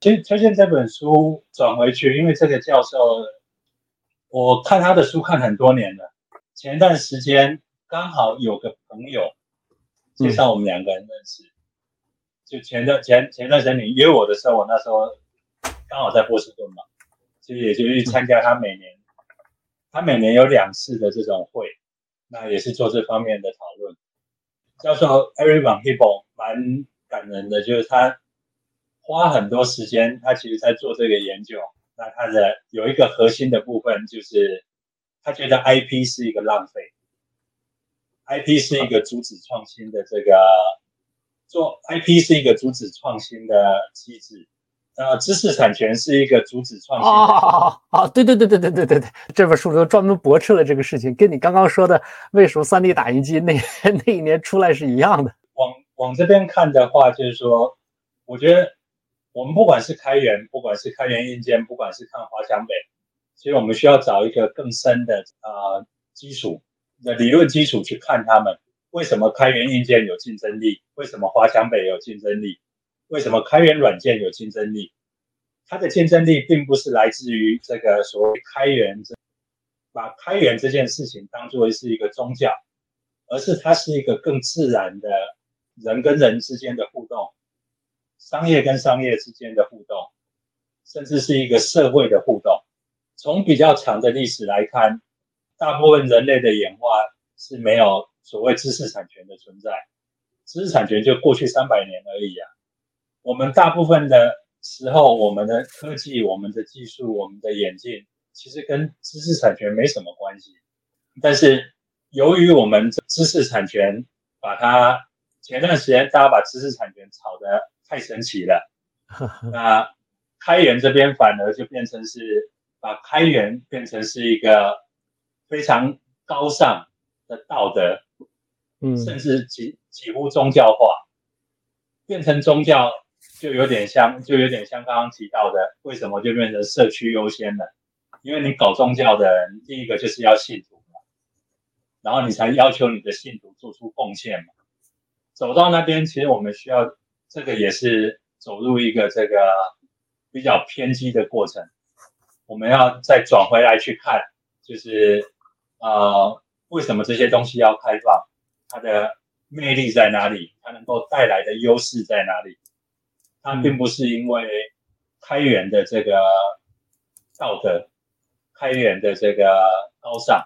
[0.00, 2.98] 其实推荐这本书转回去，因为这个教授，
[4.28, 6.14] 我看他的书看很多年了。
[6.54, 9.32] 前段时间刚好有个朋友
[10.14, 11.42] 介绍我们两个人认识，
[12.44, 15.08] 就前段前前段时间你约我的时候，我那时候
[15.88, 16.84] 刚好在波士顿嘛，
[17.40, 18.96] 所以也就去参加他每年
[19.90, 21.66] 他每年有两次的这种会，
[22.28, 23.96] 那也是做这方面的讨论。
[24.80, 28.20] 教授 Eric Van Hippel 蛮感人的，就是他
[29.08, 31.58] 花很多时间，他其实在做这个研究。
[31.96, 34.64] 那他的有一个核心的部分就是。
[35.20, 36.80] 他觉得 IP 是一个浪费
[38.28, 40.40] ，IP 是一个阻止创新的这个
[41.46, 44.48] 做 IP 是一个阻止创新的机制，
[44.96, 47.10] 呃，知识产权是一个阻止创新。
[47.10, 52.00] 哦哦，对对对对对对对对，这本书里头专门驳斥了这个事情，跟你刚刚说的
[52.32, 53.52] 为什么 3D 打印机那
[54.06, 55.34] 那一年出来是一样的。
[55.54, 57.76] 往往这边看的话，就是说，
[58.24, 58.72] 我觉得
[59.32, 62.74] 我们不管是开源，不管是开源硬件，不管是看华强北。
[63.34, 66.60] 其实我们需要找一个更深的呃基础
[67.04, 68.58] 的理论基础去看他们
[68.90, 72.58] 为什么开源硬件有竞争力，为什么华强北有竞争力，
[73.06, 74.92] 为什么开源软件有竞争力？
[75.68, 79.00] 它的竞争力并不是来自于这个所谓开源，
[79.92, 82.50] 把开源这件事情当作是一个宗教，
[83.28, 85.08] 而是它是一个更自然的
[85.76, 87.32] 人跟人之间的互动，
[88.28, 89.96] 商业跟商业之间的互动，
[90.84, 92.62] 甚至是一个社会的互动。
[93.16, 95.00] 从比较长的历史来看，
[95.56, 96.88] 大部分人类的演化
[97.38, 99.70] 是没有所谓知识产权的存在，
[100.44, 102.46] 知识产权就过去三百年而已啊。
[103.22, 110.52] 我们大部分的时候，我们的科技、我们的技术、我们的演进，其实跟知识产权没什么关系。
[111.22, 111.74] 但是
[112.10, 114.04] 由于我们知识产权
[114.38, 115.00] 把它
[115.40, 118.70] 前段时间大家把知识产权炒得太神奇了，
[119.50, 119.90] 那
[120.38, 122.52] 开源这边反而就变成是。
[122.80, 124.78] 把开源变成是一个
[125.48, 126.86] 非常高尚
[127.26, 127.98] 的道德，
[128.80, 130.94] 嗯，甚至几几乎宗教化，
[132.06, 132.92] 变成宗教
[133.40, 137.66] 就有点像，就有点像刚刚提到的，为什么就变成社区优先了？
[138.22, 141.00] 因为你搞宗教的人，第一个就是要信徒嘛，
[142.00, 144.52] 然后你才要求你的信徒做出贡献嘛。
[145.34, 146.96] 走到那边，其实我们需要
[147.28, 149.36] 这个也是走入一个这个
[150.30, 151.62] 比较偏激的过程。
[152.46, 154.22] 我们要再转回来去看，
[154.62, 155.22] 就是
[155.78, 158.24] 呃，为什么这些东西要开放？
[158.68, 159.16] 它的
[159.48, 160.54] 魅力在哪里？
[160.62, 162.58] 它能够带来的优势在哪里？
[163.42, 164.48] 它并不是因为
[165.20, 166.20] 开源的这个
[167.38, 167.88] 道德、
[168.54, 169.44] 开源的这个
[170.00, 170.42] 高尚，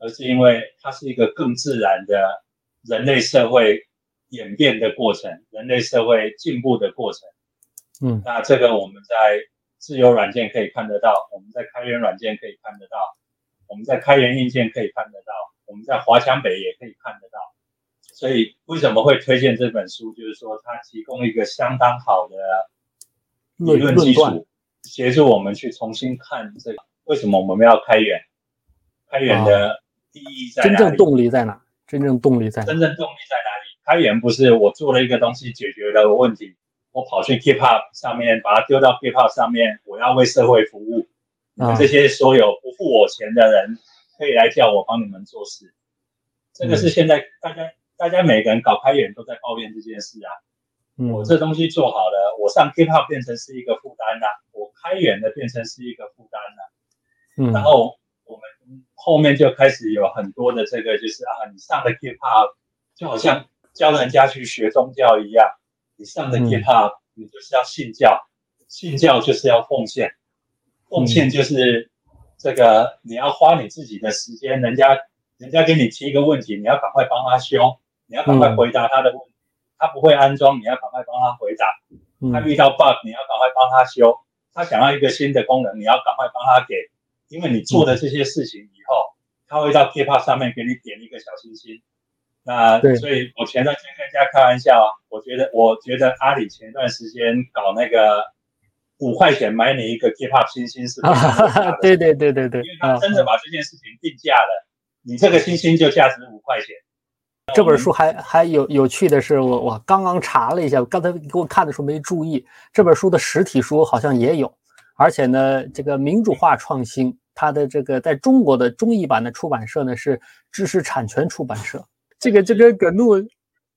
[0.00, 2.42] 而是因为它是一个更自然的
[2.82, 3.85] 人类社会
[4.28, 7.28] 演变的过程，人类社会进步的过程。
[8.02, 9.40] 嗯，那这个我们在。
[9.78, 12.96] 自由软件可以看得到，我们在开源软件可以看得到，
[13.68, 15.32] 我们在开源硬件可以看得到，
[15.66, 17.38] 我们在华强北也可以看得到。
[18.00, 20.12] 所以为什么会推荐这本书？
[20.14, 22.36] 就是说它提供一个相当好的
[23.58, 24.48] 理论基础，
[24.82, 28.18] 协助我们去重新看这个为什么我们要开源，
[29.08, 30.76] 开源的意义在哪里？
[30.76, 31.62] 真正动力在哪？
[31.86, 33.55] 真正动力在哪真正动力在哪里？
[33.86, 36.56] 开源不是我做了一个东西解决了问题。
[36.90, 39.80] 我跑去 GitHub 上面，把它丢到 GitHub 上面。
[39.84, 41.06] 我要为社会服务，
[41.78, 43.78] 这些所有不付我钱的人，
[44.18, 45.74] 可以来叫我帮你们做事。
[46.54, 50.32] 这个是现在大家大家每个人搞开源都在抱怨这件事啊。
[51.12, 56.72] 我这东西做好了，我上 GitHub 变成是一个负担了，我开源的变成是一个负担了。
[57.36, 58.42] 嗯，然后我们
[58.94, 62.54] 后面就开始有很多的这个，就是啊，你上了 GitHub
[62.94, 63.44] 就好像
[63.76, 65.46] 教人家去学宗教一样。
[65.96, 68.26] 你上的 GitHub，你就是要信教，
[68.68, 70.10] 信教就是要奉献，
[70.90, 71.90] 奉献就是
[72.36, 74.98] 这个你要花你自己的时间，人家
[75.38, 79.34] 人家给你提一个问题，你要赶快帮他修，你要赶快回答他的问题，
[79.78, 81.64] 他不会安装，你要赶快帮他回答，
[82.32, 84.18] 他遇到 bug，你要赶快帮他修，
[84.52, 86.74] 他想要一个新的功能，你要赶快帮他给，
[87.28, 89.16] 因为你做的这些事情以后，
[89.48, 91.82] 他会到 GitHub 上面给你点一个小心心。
[92.46, 98.22] 那所以，我前段时间跟人家开玩笑，我觉得，我觉得阿里前段时间搞那个
[98.98, 101.00] 五块钱买你一个 GitHub 星星是，
[101.82, 104.68] 对对对对对，因为他真的把这件事情定价了，
[105.02, 106.68] 你这个星星就价值五块钱。
[107.52, 114.56] 这本书还还有有趣的是，我我刚刚查了一下，刚才给我看的时候没注意，这本书的实体书好像也有，
[114.96, 120.20] 而且呢，这个民主化创新，它的这个在中国的中译版的出版社呢是
[120.52, 121.84] 知识产权出版社。
[122.26, 123.24] 这个就跟葛怒，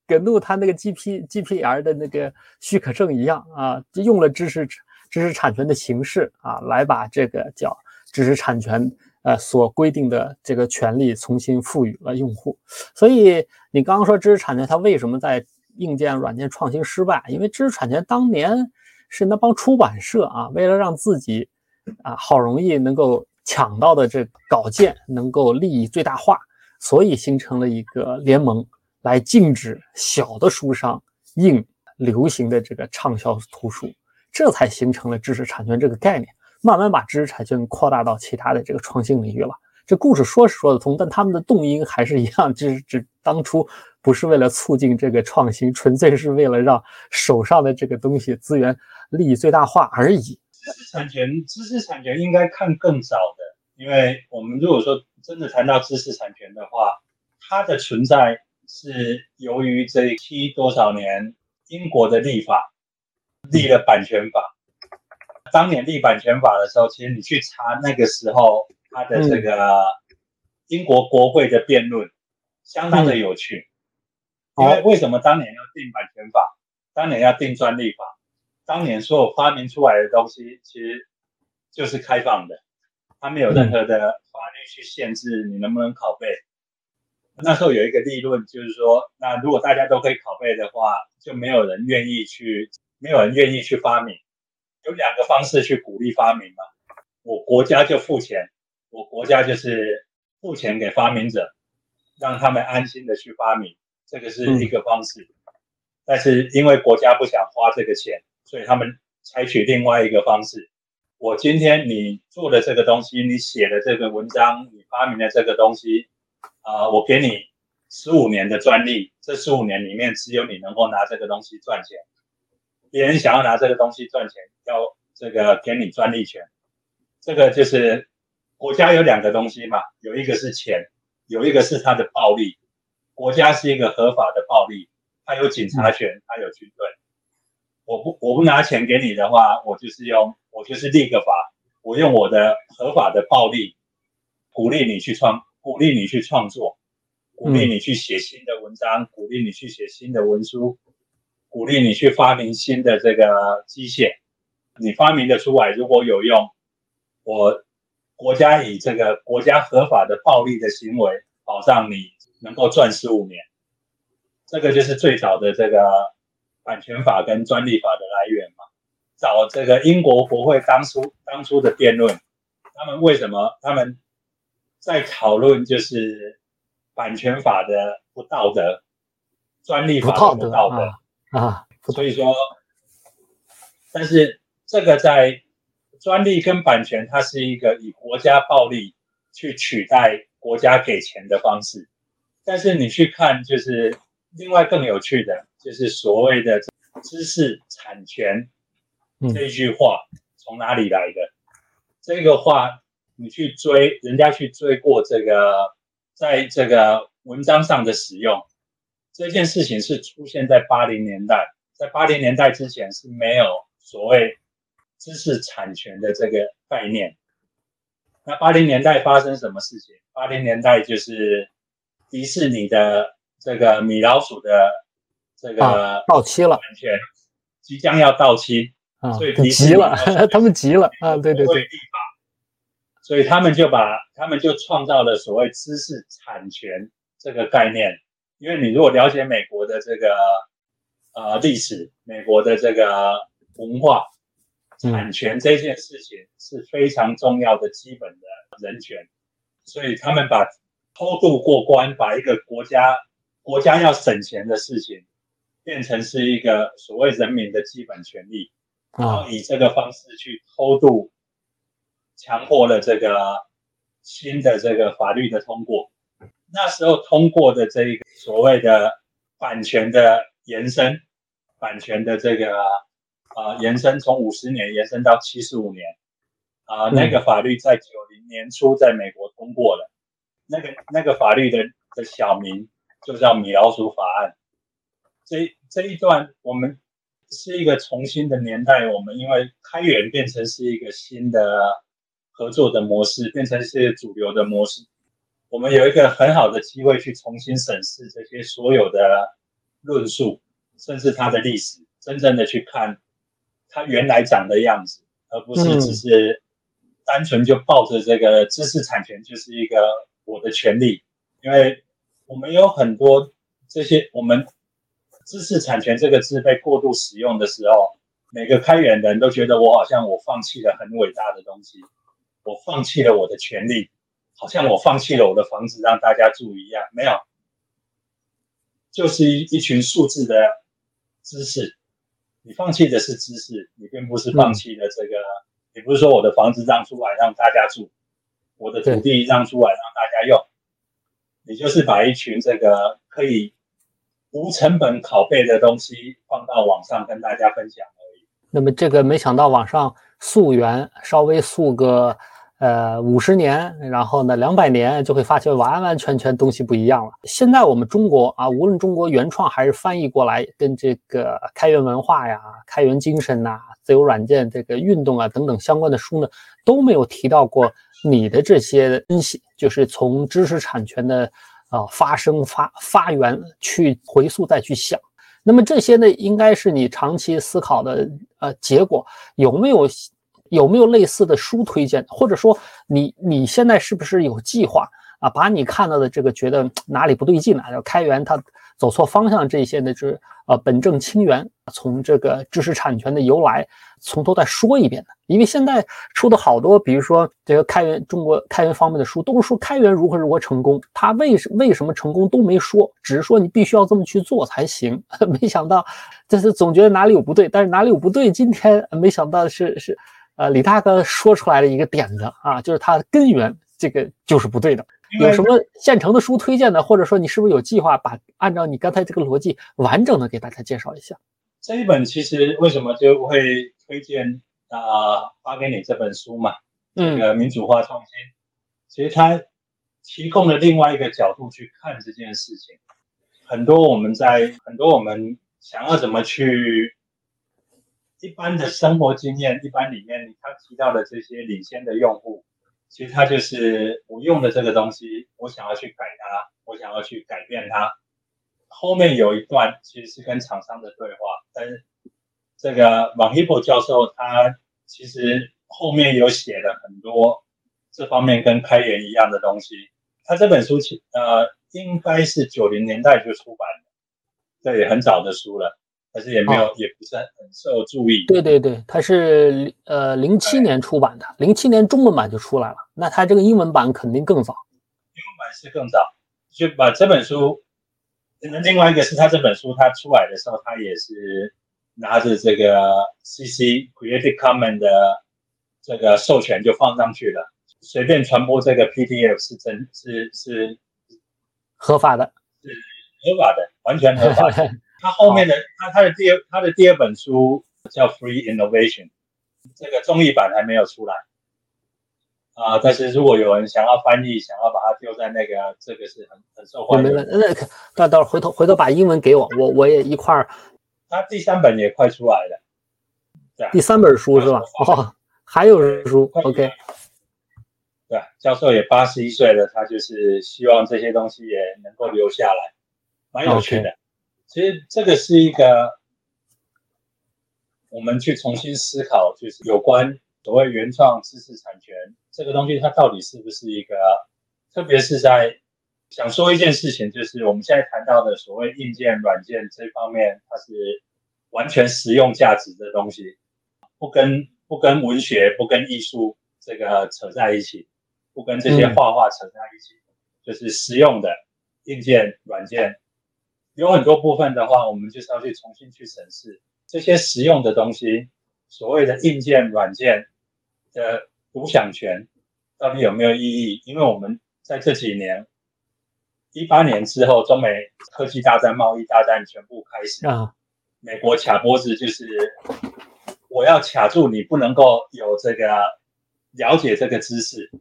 [0.08, 4.68] 葛怒他那个 G P G P R 的那个许可证一样啊，就用了知识
[5.12, 7.78] 知识产权的形式啊，来把这个叫
[8.12, 8.91] 知识产权
[9.22, 12.58] 呃所规定的这个权利重新赋予了用户。
[12.95, 15.45] 所以你刚刚说知识产权它为什么在
[15.78, 17.24] 硬件软件创新失败？
[17.28, 18.72] 因为知识产权当年
[19.10, 21.47] 是那帮出版社啊，为了让自己
[22.02, 26.39] 啊好容易能够抢到的这稿件能够利益最大化，
[26.80, 28.66] 所以形成了一个联盟。
[29.02, 31.02] 来禁止小的书商
[31.36, 31.66] 印
[31.96, 33.90] 流行的这个畅销图书，
[34.30, 36.28] 这才形成了知识产权这个概念，
[36.62, 39.52] 慢慢把知识产权扩大到其他的这个创新领域了。
[39.88, 43.66] 这故事说是说得通，但他们的动因还是一样，就是指当初
[44.02, 48.78] 不是为了促进这个创新，纯粹是为了让手上的这个东西资源
[49.12, 50.20] 利益最大化而已。
[50.52, 53.49] 知识产权，知识产权应该看更早的，
[53.80, 57.00] 因为我们如果说真的谈到知识产权的话，
[57.40, 58.40] 它的存在。
[58.72, 61.36] 是由于这一期多少年，
[61.70, 62.72] 英国的立法
[63.52, 64.56] 立了版权法。
[65.52, 69.84] 当年立版权法的时候，其实你去查那个时候它的这个
[70.68, 72.12] 英国国会的辩论，
[72.64, 73.68] 相当的有趣。
[74.58, 76.40] 因为为什么当年要定版权法？
[76.94, 78.04] 当年要定专利法？
[78.68, 81.10] 当年所有发明出来的东西，其实
[81.72, 82.62] 就是开放的，
[83.20, 86.28] 它没有任何的法律去限制你能不能拷贝。
[87.41, 94.15] 那时候有一个立论，就是说，那如果大家都可以拷贝的话，就没有人愿意去，没有人愿意去发明。
[94.84, 96.63] 有两个方式去鼓励发明嘛，
[97.24, 98.49] 我国家就付钱，
[98.89, 100.05] 我国家就是
[100.41, 101.53] 付钱给发明者，
[102.20, 105.28] 让他们安心的去发明，这个是一个方式。
[106.05, 110.70] 但是因为国家不想花这个钱，所以他们采取另外一个方式。
[111.20, 116.07] 我今天你做的这个东西，你写的这个文章，你发明的这个东西。
[116.61, 117.41] 啊，我给你
[117.89, 121.97] 十五年的专利，这十五年里面只有你能够拿这个东西赚钱。
[122.89, 126.41] 别人想要拿这个东西赚钱，要这个给你专利权。
[127.20, 128.07] 这个就是
[128.55, 130.86] 国家有两个东西嘛，有一个是钱，
[131.28, 132.57] 有一个是它的暴力。
[133.13, 134.88] 国家是一个合法的暴力，
[135.26, 136.88] 它有警察权，它有军队。
[137.84, 141.32] 我不我不拿钱给你的话，我就是用我就是立个法，
[141.82, 143.78] 我用我的合法的暴力
[144.51, 145.41] 鼓励你去创。
[145.62, 146.78] 鼓励你去创作，
[147.36, 150.80] 鼓励你去写新的文章，鼓励你去写新的文书，
[151.49, 154.14] 鼓励你去发明新的这个机械。
[154.80, 156.49] 你发明的出来如果有用，
[157.24, 157.62] 我
[158.16, 161.12] 国家以这个国家合法的暴力的行为
[161.43, 162.05] 保障你
[162.41, 163.38] 能够赚十五年。
[164.47, 165.84] 这个就是最早的这个
[166.64, 168.59] 版权法跟专利法的来源嘛。
[169.20, 172.20] 找这个英国国会当初当初的辩论，
[172.74, 173.99] 他们为什么他们？
[174.82, 176.39] 在讨论就是
[176.93, 178.82] 版权法的不道德，
[179.61, 182.34] 专利法的不道德啊，所以说，
[183.91, 185.41] 但是这个在
[185.99, 188.95] 专利跟版权，它是一个以国家暴力
[189.34, 191.89] 去取代国家给钱的方式。
[192.45, 193.97] 但是你去看，就是
[194.32, 196.61] 另外更有趣的，就是所谓的
[197.03, 198.49] 知识产权
[199.34, 200.01] 这一句话
[200.38, 201.32] 从哪里来的？
[202.01, 202.82] 这个话。
[203.22, 205.76] 你去追人家去追过这个，
[206.13, 208.41] 在这个文章上的使用，
[209.11, 213.45] 这件事情是出现在八零年代，在八零年代之前是没有
[213.78, 214.38] 所谓
[214.97, 217.17] 知识产权的这个概念。
[218.24, 219.97] 那八零年代发生什么事情？
[220.13, 221.51] 八零年代就是
[222.09, 224.72] 迪士尼的这个米老鼠的
[225.36, 226.97] 这个到期了，版权
[227.61, 229.95] 即将要到期啊，所以急了，
[230.32, 231.68] 他们急了啊，对对对。
[233.02, 237.97] 所以他们就把他们就创造了所谓知识产权这个概念，
[238.38, 240.16] 因为你如果了解美国的这个
[241.14, 243.20] 呃历史，美国的这个
[243.56, 244.04] 文化，
[244.78, 248.28] 产权这件事情是非常重要的基本的
[248.62, 248.97] 人权，
[249.66, 250.45] 所以他们把
[250.93, 252.95] 偷渡过关，把一个国家
[253.41, 255.04] 国家要省钱的事情，
[255.64, 258.52] 变成是一个所谓人民的基本权利，
[258.98, 261.12] 然后以这个方式去偷渡。
[262.22, 263.08] 强迫了这个
[264.02, 265.90] 新的这个法律的通过，
[266.52, 268.92] 那时候通过的这一个所谓的
[269.38, 271.00] 版权的延伸，
[271.60, 275.86] 版权的这个啊延伸，从五十年延伸到七十五年，
[276.66, 279.90] 啊那个法律在九零年初在美国通过了，
[280.46, 281.60] 那个那个法律的
[281.96, 282.68] 的小名
[283.08, 284.36] 就叫米老鼠法案。
[285.24, 286.82] 这这一段我们
[287.32, 291.40] 是一个重新的年代，我们因为开源变成是一个新的。
[292.32, 294.82] 合作的模式变成是主流的模式，
[295.50, 299.36] 我们有一个很好的机会去重新审视这些所有的
[299.82, 300.40] 论述，
[300.78, 302.98] 甚至它的历史，真正的去看
[303.68, 306.42] 它原来长的样子，而不是只是
[307.06, 309.86] 单纯就抱着这个知识产权就是一个
[310.24, 311.04] 我的权利。
[311.44, 311.84] 因为
[312.26, 313.34] 我们有很多
[313.68, 314.48] 这些，我们
[315.30, 317.96] 知识产权这个字被过度使用的时候，
[318.32, 321.78] 每个开源人都觉得我好像我放弃了很伟大的东西，
[322.42, 323.92] 我放弃了我的权利，
[324.36, 327.12] 好像我放弃了我的房子让大家住一样，没有，
[328.92, 330.34] 就是一一群数字的
[331.22, 331.78] 知识。
[332.42, 335.16] 你放弃的是知识，你并不是放弃了这个，
[335.74, 337.92] 也不是说我的房子让出来让大家住，
[338.58, 340.44] 我的土地让出来让大家用，
[341.44, 343.54] 你就是把一群这个可以
[344.32, 345.96] 无成本拷贝的东西
[346.28, 348.28] 放到网上跟大家分享而已。
[348.50, 352.18] 那么这个没想到网上溯源稍微溯个。
[352.62, 357.12] 呃，五十年，然后呢，两百年就会发现完完全全东西不一样了。
[357.24, 366.28] 现在我们中国啊，无论中国原创还是翻译过来，跟这个开源文化呀、开源精神呐、自由软件这个运动啊等等相关的书呢，
[366.66, 367.72] 都没有提到过
[368.04, 371.32] 你的这些分析，就是从知识产权的
[371.70, 374.99] 啊发生发发源去回溯再去想。
[375.41, 378.09] 那么这些呢，应该是你长期思考的
[378.39, 379.05] 呃结果，
[379.36, 379.88] 有没有？
[380.51, 382.03] 有没有类似的书推荐？
[382.09, 382.57] 或者说，
[382.88, 384.89] 你你现在是不是有计划
[385.20, 385.30] 啊？
[385.30, 387.72] 把你看到的这个觉得哪里不对劲啊？
[387.72, 388.36] 要开源它
[388.80, 389.94] 走错方向这些呢？
[389.94, 393.68] 就是呃本正清源，从这个知识产权的由来
[394.00, 395.10] 从头再说一遍的。
[395.28, 405.04] 因为现在出的好多，比如说这个开源中国开源方面的书，都是说开源如何如何成功，他为什为什么成功都没说，只是说你必须要这么去做才行。
[405.40, 405.86] 没想到，
[406.28, 408.32] 这是总觉得哪里有不对，但是哪里有不对？
[408.32, 409.96] 今天没想到是是。
[410.38, 414.86] 呃，李大哥说出来的一个点子啊，就是它的根源，这个就是不对的。
[415.20, 421.18] 有什么现成的书推荐的，或者说你是不是有计划把按照你刚才这个逻辑完整的给大家介绍一下？
[421.62, 426.53] 这一本其实为什么就会推荐啊发给你这本书嘛？
[426.95, 428.10] 这个民主化创新，
[428.88, 429.41] 其实它
[430.03, 432.76] 提供了另外一个角度去看这件事情。
[433.45, 436.95] 很多我们在很多我们想要怎么去。
[438.22, 442.43] 一般的生活经验，一般里面他提到的这些领先的用户，
[442.90, 447.92] 其实他就是我用的这个东西，我想要去改它，我想要去改变它。
[448.68, 451.18] 后面有一段其实是跟厂商的对话，
[451.54, 451.86] 但是
[452.58, 454.54] 这个王 h i p o 教授他
[454.86, 457.44] 其实后面有写了很多
[457.92, 459.76] 这方面跟开源一样的东西。
[460.26, 463.92] 他这本书其呃应该是九零年代就出版的，
[464.62, 465.80] 这也很早的书了。
[466.12, 468.26] 但是也没有，也不是很受注意。
[468.28, 472.78] 对对对，它是呃零七年出版的，零七年中文版就出来了。
[472.93, 474.53] 那它这个英文版肯定更早。
[475.14, 475.99] 英文版是更早，
[476.51, 477.64] 就把这本书。
[478.41, 481.53] 那另外一个是他这本书他出来的时候，他也是
[481.95, 484.88] 拿着这个 CC Creative Commons 的
[485.84, 487.51] 这个授权就放上去了，
[487.82, 490.80] 随便传播这个 PDF 是真，是是
[491.76, 492.32] 合法的，
[492.64, 494.49] 是合法的，完全合法。
[495.02, 499.10] 他后面的他他的第二他的第二本书叫 Free Innovation，
[499.76, 501.16] 这个综艺版还没有出来
[502.56, 502.80] 啊。
[502.84, 507.14] 但是如果有人想要翻译，想要把它丢在那个，这个是很很受欢迎。
[507.14, 510.50] 那那那到回头回头把英文给我，我我也一块儿。
[511.08, 512.62] 他第三本也快出来了，
[513.58, 514.62] 对，第三本书是吧？
[514.86, 516.72] 哦，还有书，OK。
[518.08, 522.74] 对，教授也八十一岁了，他就是希望这些东西也能够留下来，
[523.32, 523.95] 蛮有趣的。
[524.50, 525.91] 其实这个是一个，
[527.89, 531.95] 我们去重新思考，就是有关所谓原创知识产权
[532.32, 533.95] 这个东西，它到底是不是一个，
[534.74, 535.56] 特别是在
[536.10, 540.74] 想说一件事情，就是我们现在谈到的所谓硬件、软件这方面，它是
[541.52, 543.38] 完全实用价值的东西，
[544.00, 547.88] 不跟不跟文学、不跟艺术这个扯在一起，
[548.34, 549.93] 不跟这些画画扯在一起，
[550.43, 551.30] 就是实用的
[551.84, 553.00] 硬件、软件。
[553.76, 558.28] 有很多部分的话，我们就是要去重新去审视这些实用的东西，
[558.67, 560.28] 所谓的硬件、软件
[560.91, 562.28] 的独享权
[562.78, 563.82] 到底有没有意义？
[563.86, 565.47] 因为我们在这几年，
[566.51, 567.70] 一八年之后，中美
[568.11, 570.53] 科技大战、贸易大战全部开始啊，
[570.99, 572.28] 美国卡脖子就是
[573.49, 575.67] 我要卡住你，不能够有这个
[576.51, 577.72] 了解这个知识，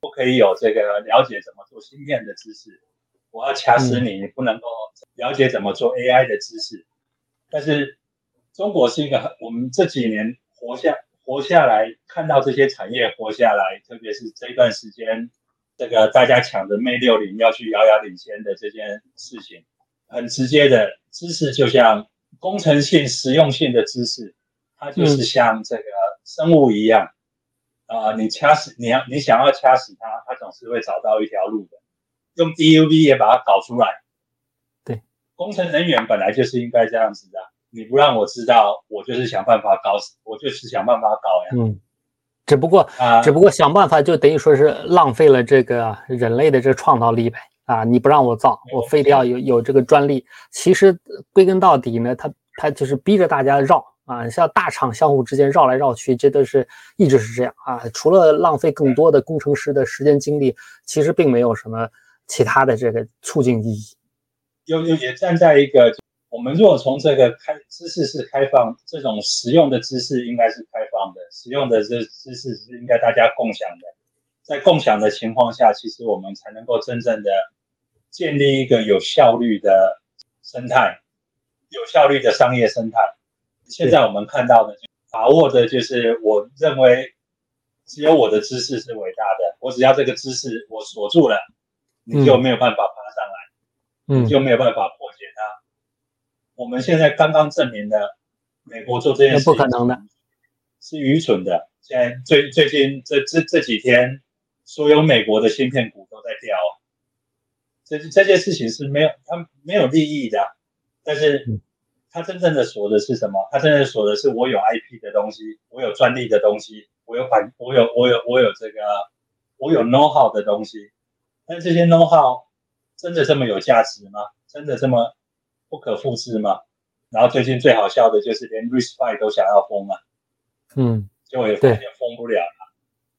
[0.00, 2.82] 不可以有这个了解怎么做芯片的知识。
[3.36, 4.66] 我要掐死你，你不能够
[5.16, 6.86] 了解怎么做 AI 的知识。
[7.50, 7.98] 但是
[8.54, 15.30] 中国是一个，我们这几年活下活下来，看到这些产业活下来，特别是这一段时间，
[15.76, 19.66] 这个大家抢着 Mate 六零要去遥遥领先的这件事情，
[20.06, 22.08] 很直接的知识，就像
[22.40, 24.34] 工程性、实用性的知识，
[24.78, 25.82] 它就是像这个
[26.24, 27.10] 生物一样，
[27.84, 31.76] 啊，你掐死你要你想要掐死它，它总是会找到一条路的。
[32.36, 33.88] 用 DUV 也把它搞出来。
[34.84, 35.02] 对，
[35.34, 37.38] 工程人员本来就是应该这样子的。
[37.70, 41.64] 你不让我知道，我就是想办法搞死，我就是想办法搞呀。
[41.64, 41.78] 嗯，
[42.46, 47.38] 只不过啊，只不过想办法就等于说是浪费了这个人类的这个创造力呗。
[47.64, 50.24] 啊，你不让我造，我非得要有有这个专利。
[50.52, 50.96] 其实
[51.32, 56.66] 归根到底呢，他他就是逼着大家绕啊，像大厂相互之间绕来绕去，这都是
[56.96, 57.82] 一直是这样啊。
[57.92, 61.88] 除了浪费更多的工程师的时间精力，其实并没有什么
[62.26, 63.96] 其他的这个促进意义。
[64.66, 65.94] 又又也站在一个，
[66.28, 73.86] 我们如果从这个开知识是开放，这种实用的知识应该是开放的，实用的这知识是应该大家共享的。
[74.42, 77.30] 在共享的情况下，其实我们才能够真正的。
[78.08, 80.00] 建立一个有效率的
[80.42, 81.02] 生态，
[81.68, 82.98] 有效率的商业生态。
[83.68, 84.74] 现在我们看到的，
[85.10, 87.12] 把握的就是我认为
[87.84, 89.58] 只有我的知识是伟大的。
[89.60, 91.36] 我只要这个知识我锁住了，
[92.08, 95.42] 你就没有办法爬上来，你就没有办法破解它。
[96.54, 98.16] 我们现在刚刚证明了，
[98.62, 100.00] 美国做这件事不可能的，
[100.80, 101.68] 是愚蠢的。
[101.82, 104.22] 现在最最近这这这几天，
[104.64, 106.56] 所有美国的芯片股都在掉。
[107.84, 110.38] 这这件事情是没有，它没有利益的，
[111.02, 111.60] 但是
[112.12, 113.48] 它真正的锁的是什么？
[113.50, 118.80] 它真正锁的是我有 IP 的东西，我有专利的东西，我有版，我有我有我有这个，
[119.56, 120.92] 我有 know how 的东西。
[121.46, 122.42] 但这些 know how
[122.96, 124.20] 真的这么有价值吗？
[124.48, 125.14] 真的这么
[125.68, 126.58] 不可复制吗？
[127.10, 130.02] 然后最近最好笑的就是连 RISC-V 都想要封了，
[130.74, 132.42] 嗯，结果也发现封不了。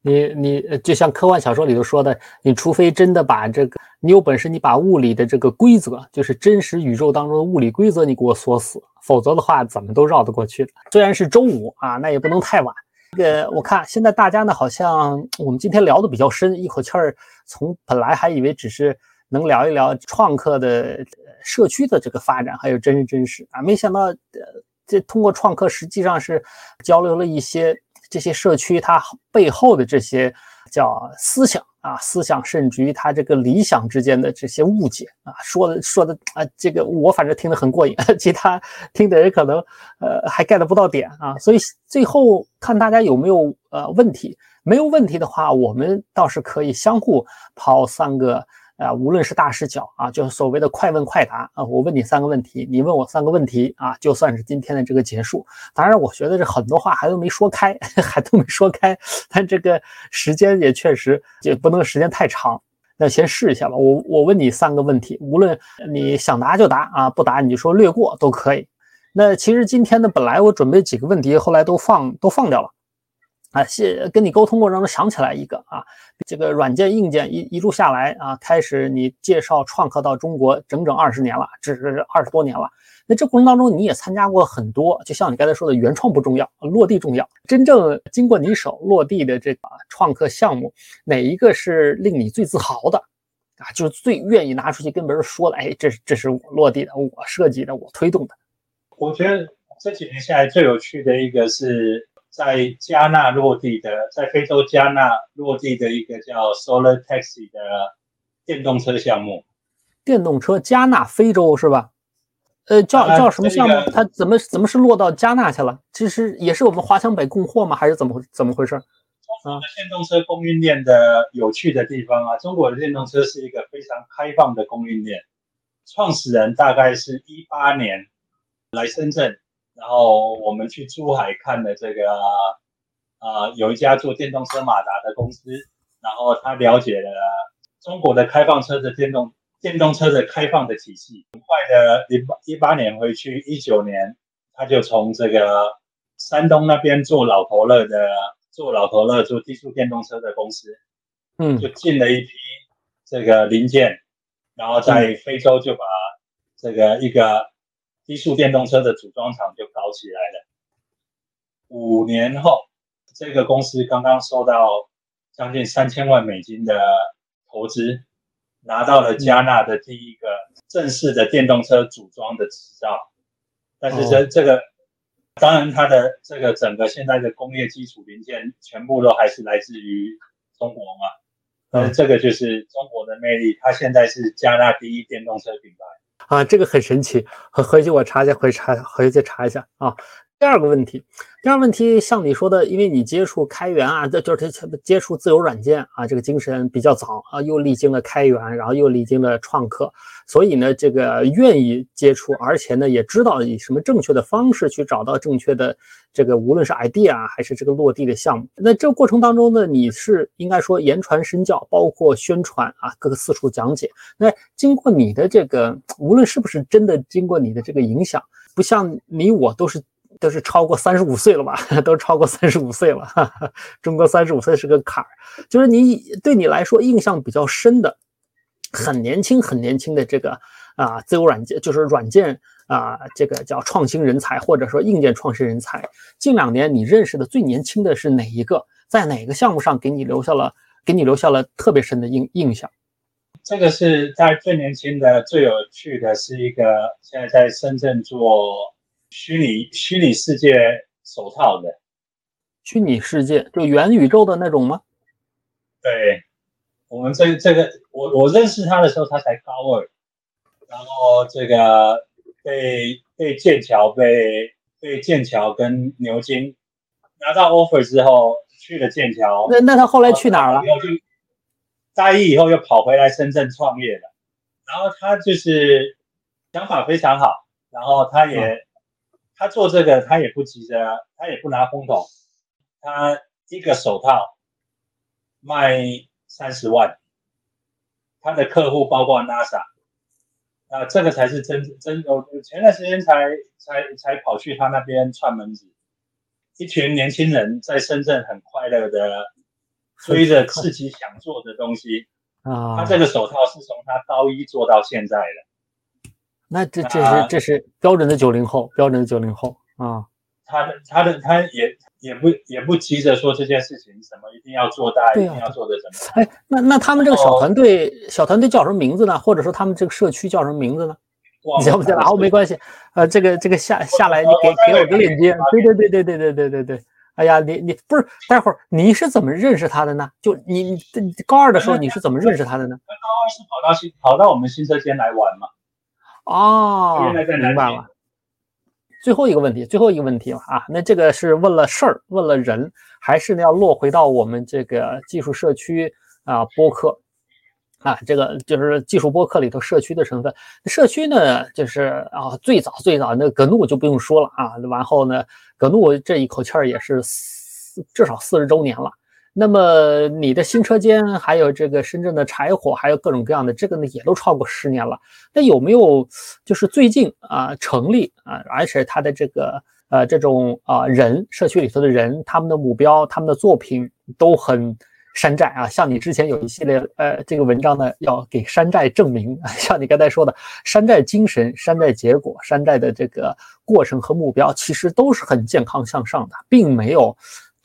[0.02, 10.72] 你你就像科幻小说里头说的，你除非真的把这个，你有本事，你把物理的这个规则，就是真实宇宙当中的物理规则，你给我锁死，否则的话怎么都绕得过去的。
[10.92, 12.74] 虽然是周五啊，那也不能太晚。
[13.12, 18.98] 这个我看现在大家呢，好像我们今天聊的比较深，一口气儿从本来还以为只是
[19.30, 21.06] 能聊一聊创客的
[21.44, 24.16] 社区的这个发展，还有真人真事啊，没想到呃
[24.86, 26.44] 这通过创客实际上是
[26.84, 27.76] 交流了一些。
[28.10, 29.04] 这些社区它
[29.34, 30.34] 背后的这些
[30.72, 38.62] 叫思想啊，思想甚至于他这个理想之间的这些误解啊，说的说的啊，这个我反正听得很过瘾， 其他
[38.92, 39.58] 听的人可能
[40.00, 41.58] 呃还 get 不到点啊，所以
[41.88, 47.26] 最后看大家有没有呃问题，没有问题的话，我们倒是可以相互
[47.56, 48.46] 抛三个。
[48.78, 55.46] 啊，无论是大是小啊，就是所谓的快问快答啊，我问你三个问题，你问我三个问题啊，就算是今天的这个结束。
[55.74, 58.98] 当然，我觉得这很多话还都没说开， 还都没说开，
[59.30, 62.62] 但这个时间也确实也不能时间太长。
[62.98, 65.60] 那先试一下吧，我我问你三个问题，无论
[65.92, 68.68] 你想答就答啊，不答你就说略过都可以。
[69.14, 72.70] 那其实今天呢，本来我准备几个问题，后来都放都放掉了。
[73.52, 75.82] 啊，谢跟你沟通过程中想起来一个啊，
[76.28, 82.70] 这个软件硬件一一路下来啊，开始你介绍创客到中国整整二十年了，这是二十多年了。
[83.08, 87.28] 那这过程当中你也参加过很多，就像你刚才说的，原创不重要，落地重要。
[87.46, 90.74] 真正经过你手落地的这个创客项目，
[91.06, 92.98] 哪一个是令你最自豪的
[93.60, 93.72] 啊？
[93.74, 98.36] 就是最愿意拿出去跟别人说的，哎，这这是我落地的，我设计的，我推动的。
[98.98, 99.48] 我觉得
[99.82, 102.10] 这几年下来最有趣的一个是。
[102.38, 107.60] 在加纳落地的，在非洲加纳落地的一个叫 Solar Taxi 的
[108.46, 109.44] 电动车项目。
[110.06, 111.90] 电动车加纳非洲是吧？
[112.68, 113.74] 呃，叫叫什么项目？
[113.90, 115.80] 它怎么怎么是落到加纳去了？
[115.92, 117.76] 其实也是我们华强北供货吗？
[117.76, 118.76] 还是怎么怎么回事？
[118.76, 125.20] 中国的电动车供应链的有趣的地方啊，中国的电动车是一个非常开放的供应链。
[125.88, 128.06] 创始人大概是一八年
[128.70, 129.40] 来深圳。
[129.80, 132.12] 然后我们去珠海看了这个，
[133.20, 135.52] 啊，有一家做电动车马达的公司，
[136.02, 137.12] 然后他了解了
[137.80, 141.28] 中国的开放车的电动电动车的开放的体系。
[141.32, 144.18] 很快的，一八一八年回去，一九年
[144.56, 145.72] 他就从这个
[146.18, 148.10] 山东那边做老头乐的，
[148.50, 150.76] 做老头乐做低速电动车的公司，
[151.38, 152.30] 嗯，就进了一批
[153.06, 154.00] 这个零件，
[154.56, 155.86] 然后在非洲就把
[156.58, 157.46] 这个一个。
[158.08, 160.48] 低速电动车的组装厂就搞起来了。
[161.68, 162.62] 五年后，
[163.14, 164.90] 这个公司刚刚收到
[165.34, 166.82] 将近三千万美金的
[167.52, 168.02] 投资，
[168.62, 170.30] 拿到了加纳的第一个
[170.70, 172.98] 正式的电动车组装的执照。
[173.78, 174.64] 但是这这个，
[175.36, 180.18] 当然它的这个整个现在的工业基础零件全部都还是来自于
[180.58, 181.02] 中国嘛。
[181.72, 183.58] 嗯，这个就是中国的魅力。
[183.60, 185.86] 它现在是加纳第一电动车品牌。
[186.28, 189.96] 啊，这个很神奇，回回去我查一下，回查回去再查一下啊。
[190.40, 191.04] 第二个问题，
[191.42, 194.52] 第二个问题像你说的，因为你接触开源啊，这就是
[194.84, 199.92] 接触自由软件啊，这个精神比较早啊，又历经了开源，然后又历经了创客，
[200.28, 205.76] 所以呢，这个愿意接触，而且呢，也知道以什么正确的方式去找到正确的
[206.14, 208.48] 这个，无论是 idea，还是这个落地的项目。
[208.56, 213.90] 那这个过程当中呢，你是应该说言传身教，包括宣传啊，各个四处讲解。
[214.18, 218.22] 那经过你的这个，无论是不是真的经过你的这个影响，
[218.54, 219.82] 不像你我都是。
[220.20, 221.56] 都是超过三十五岁了吧？
[221.86, 223.06] 都超过三十五岁了。
[223.06, 223.52] 哈哈，
[223.82, 225.08] 中国三十五岁是个坎儿，
[225.50, 227.98] 就是你对你来说印象比较深的，
[228.72, 230.40] 很年轻很年轻的这个
[230.76, 235.88] 啊，自由软件就是软件啊，这个叫创新人才或者说硬件创新人才。
[236.20, 238.66] 近两年你认识的最年轻的是哪一个？
[238.88, 240.54] 在哪个项目上给你留下了
[240.86, 242.70] 给你留下了特别深的印印象？
[243.44, 246.64] 这个是在最年轻的、最有趣的是一个
[247.02, 248.76] 现在在深圳做。
[249.10, 250.54] 虚拟虚拟世界
[251.04, 251.80] 手套的，
[252.64, 254.82] 虚拟世界就元宇宙的那种吗？
[255.82, 256.24] 对，
[256.90, 259.90] 我们这这个我我认识他的时候，他才高二，
[260.68, 262.06] 然后这个
[262.44, 266.56] 被被剑桥被被剑桥跟牛津
[267.20, 270.62] 拿到 offer 之后去了剑桥，那那他后来去哪儿了？
[271.96, 274.14] 大一以后又跑回来深圳创业了，
[274.66, 275.98] 然后他就是
[276.52, 278.67] 想法非常好，然后他也。
[279.38, 280.76] 他做这个，他也不急着，
[281.16, 282.04] 他也不拿风筒，
[282.82, 284.36] 他一个手套
[285.40, 285.84] 卖
[286.26, 286.98] 三十万，
[288.20, 289.62] 他的客户包括 NASA，
[290.70, 292.04] 啊，这个才是真真。
[292.08, 293.14] 我前段时间才
[293.58, 295.72] 才才跑去他那边串门子，
[296.58, 299.24] 一群年轻人在深圳很快乐的
[300.04, 302.08] 追着自己想做的东西
[302.42, 302.76] 啊。
[302.76, 305.47] 他这个手套是从他高一做到现在的。
[306.50, 310.06] 那这这是这是标准的九零后，标准的九零后啊。
[310.50, 316.22] 他的他的他也也不也不急着说这件事情什么一定要做大，一定要做的什么。
[316.22, 319.20] 哎，那那他们这个小团队小团队叫什么名字呢？
[319.20, 320.96] 或者说他们这个社区叫什么名字呢？
[321.60, 322.00] 你记不记得？
[322.00, 322.58] 好，没关系。
[322.94, 325.36] 呃，这个这个下下来，你给给我个链接。
[325.52, 326.84] 对对对对对对对对对。
[327.16, 330.10] 哎呀，你你不是待会儿你是怎么认识他的呢？
[330.22, 332.78] 就你你高二的时候你是怎么认识他的呢？
[332.88, 335.48] 高二是跑到新跑到我们新车间来玩嘛。
[336.28, 337.88] 哦，明白了。
[339.02, 340.66] 最后一个问题，最后一个问题了啊！
[340.68, 342.70] 那这个是问了事儿，问了人，
[343.00, 345.94] 还是要落回到我们这个技术社区
[346.26, 346.44] 啊？
[346.56, 347.00] 播客
[347.80, 350.34] 啊，这个就是技术播客里头社区的成分。
[350.66, 354.58] 社区呢，就是啊，最早最早那格怒就不用说了啊。
[354.70, 355.24] 然后呢，
[355.56, 358.92] 格怒这一口气儿也是四至少四十周年了。
[359.40, 364.98] 那么你的新车间，还有这个深圳的柴火，还有各种各样的，这个呢也都超过十年了。
[365.32, 366.08] 那有没有
[366.44, 374.76] 就是最近啊成立啊，而且他的这个呃这种啊人社区里头的人，他们的目标、他们的作品都很
[375.14, 375.68] 山寨啊。
[375.68, 379.40] 像你之前有一系列呃这个文章呢，要给山寨证明。
[379.56, 380.36] 像你刚才说的，
[380.66, 387.16] 山寨精神、山寨结果、山寨的这个过程和目标，其实都是很健康向上的，并没有。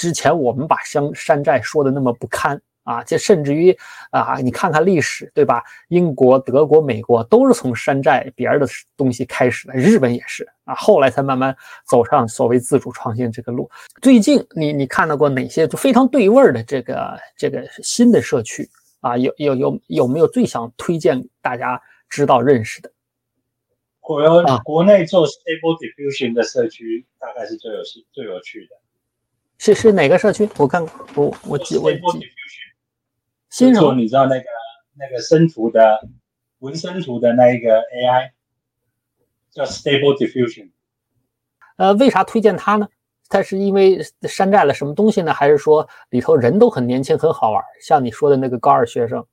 [0.02, 3.70] 之前我们把山山寨说的那么不堪啊，这甚至于
[4.10, 5.62] 啊，你看看历史，对吧？
[5.90, 13.70] 英国、德国、美国都是从山寨别人的东西开始的，日本也是啊，后来才慢慢走上所谓自主创新这个路。
[14.00, 18.68] 最近你你看到过哪些就非常对味儿的这个这个新的社区
[19.02, 19.16] 啊？
[19.16, 22.90] 有有有有没有最想推荐大家知道认识的？
[24.00, 28.81] 国啊，国内做 Stable Diffusion 的社区大概是最有趣最有趣的。
[29.64, 30.48] 是是哪个社区？
[30.58, 30.84] 我看
[31.14, 32.28] 我我记我记。
[33.48, 34.44] 新手，你知道那个
[34.98, 36.08] 那个生图的
[36.58, 38.32] 纹身图的那一个 AI
[39.52, 40.72] 叫 Stable Diffusion。
[41.76, 42.88] 呃，为啥推荐它呢？
[43.28, 45.32] 它是因为山寨了什么东西呢？
[45.32, 47.62] 还是说里头人都很年轻很好玩？
[47.80, 49.24] 像你说的那个高二学生。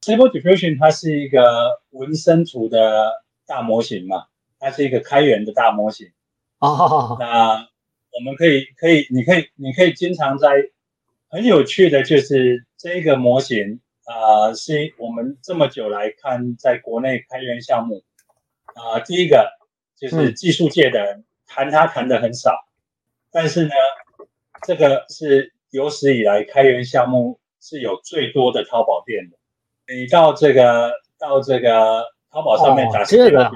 [0.00, 3.12] Stable Diffusion 它是一个纹身图的
[3.46, 4.24] 大模型嘛？
[4.58, 6.10] 它是一个开源的大模型。
[6.60, 7.18] 哦。
[7.20, 7.68] 那。
[8.18, 10.48] 我们可以，可以，你可以，你可以经常在
[11.28, 18.02] 很有趣的，就是这个模型啊，是我们这么久来看，在国内开源项目
[18.74, 19.50] 啊，第一个
[19.96, 22.54] 就是技术界的人谈它谈的很少，
[23.30, 23.74] 但是呢，
[24.66, 29.36] 这个是有史以来开源项目是有最多的淘宝店的。
[29.94, 33.50] 你到这个到这个淘宝上面打 Stable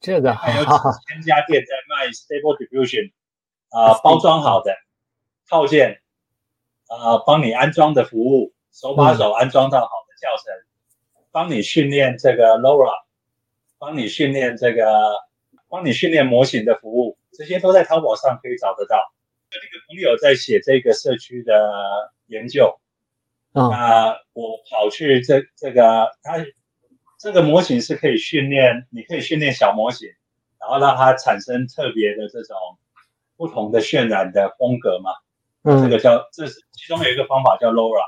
[0.00, 0.70] 这个还有几
[1.06, 3.12] 千家店在卖 Stable Diffusion。
[3.70, 4.76] 啊，包装好的
[5.48, 6.00] 套件，
[6.86, 10.52] 啊，帮你安装的服务，手把手安装到好的教程，
[11.30, 12.92] 帮你训练这个 LoRa，
[13.78, 14.84] 帮你训练这个
[15.68, 18.96] 帮你训练模型的服务，这些都在淘宝上可以找得到。
[19.52, 22.78] 那个朋友在写这个社区的研究，
[23.52, 26.44] 那我跑去这这个他
[27.18, 30.08] 这个模型是可以训练，你可以训练小模型，
[30.60, 32.56] 然后让它产生特别的这种
[33.40, 35.12] 不同的渲染的风格嘛。
[35.62, 38.04] 嗯，这个叫这是其中有一个方法叫 Laura，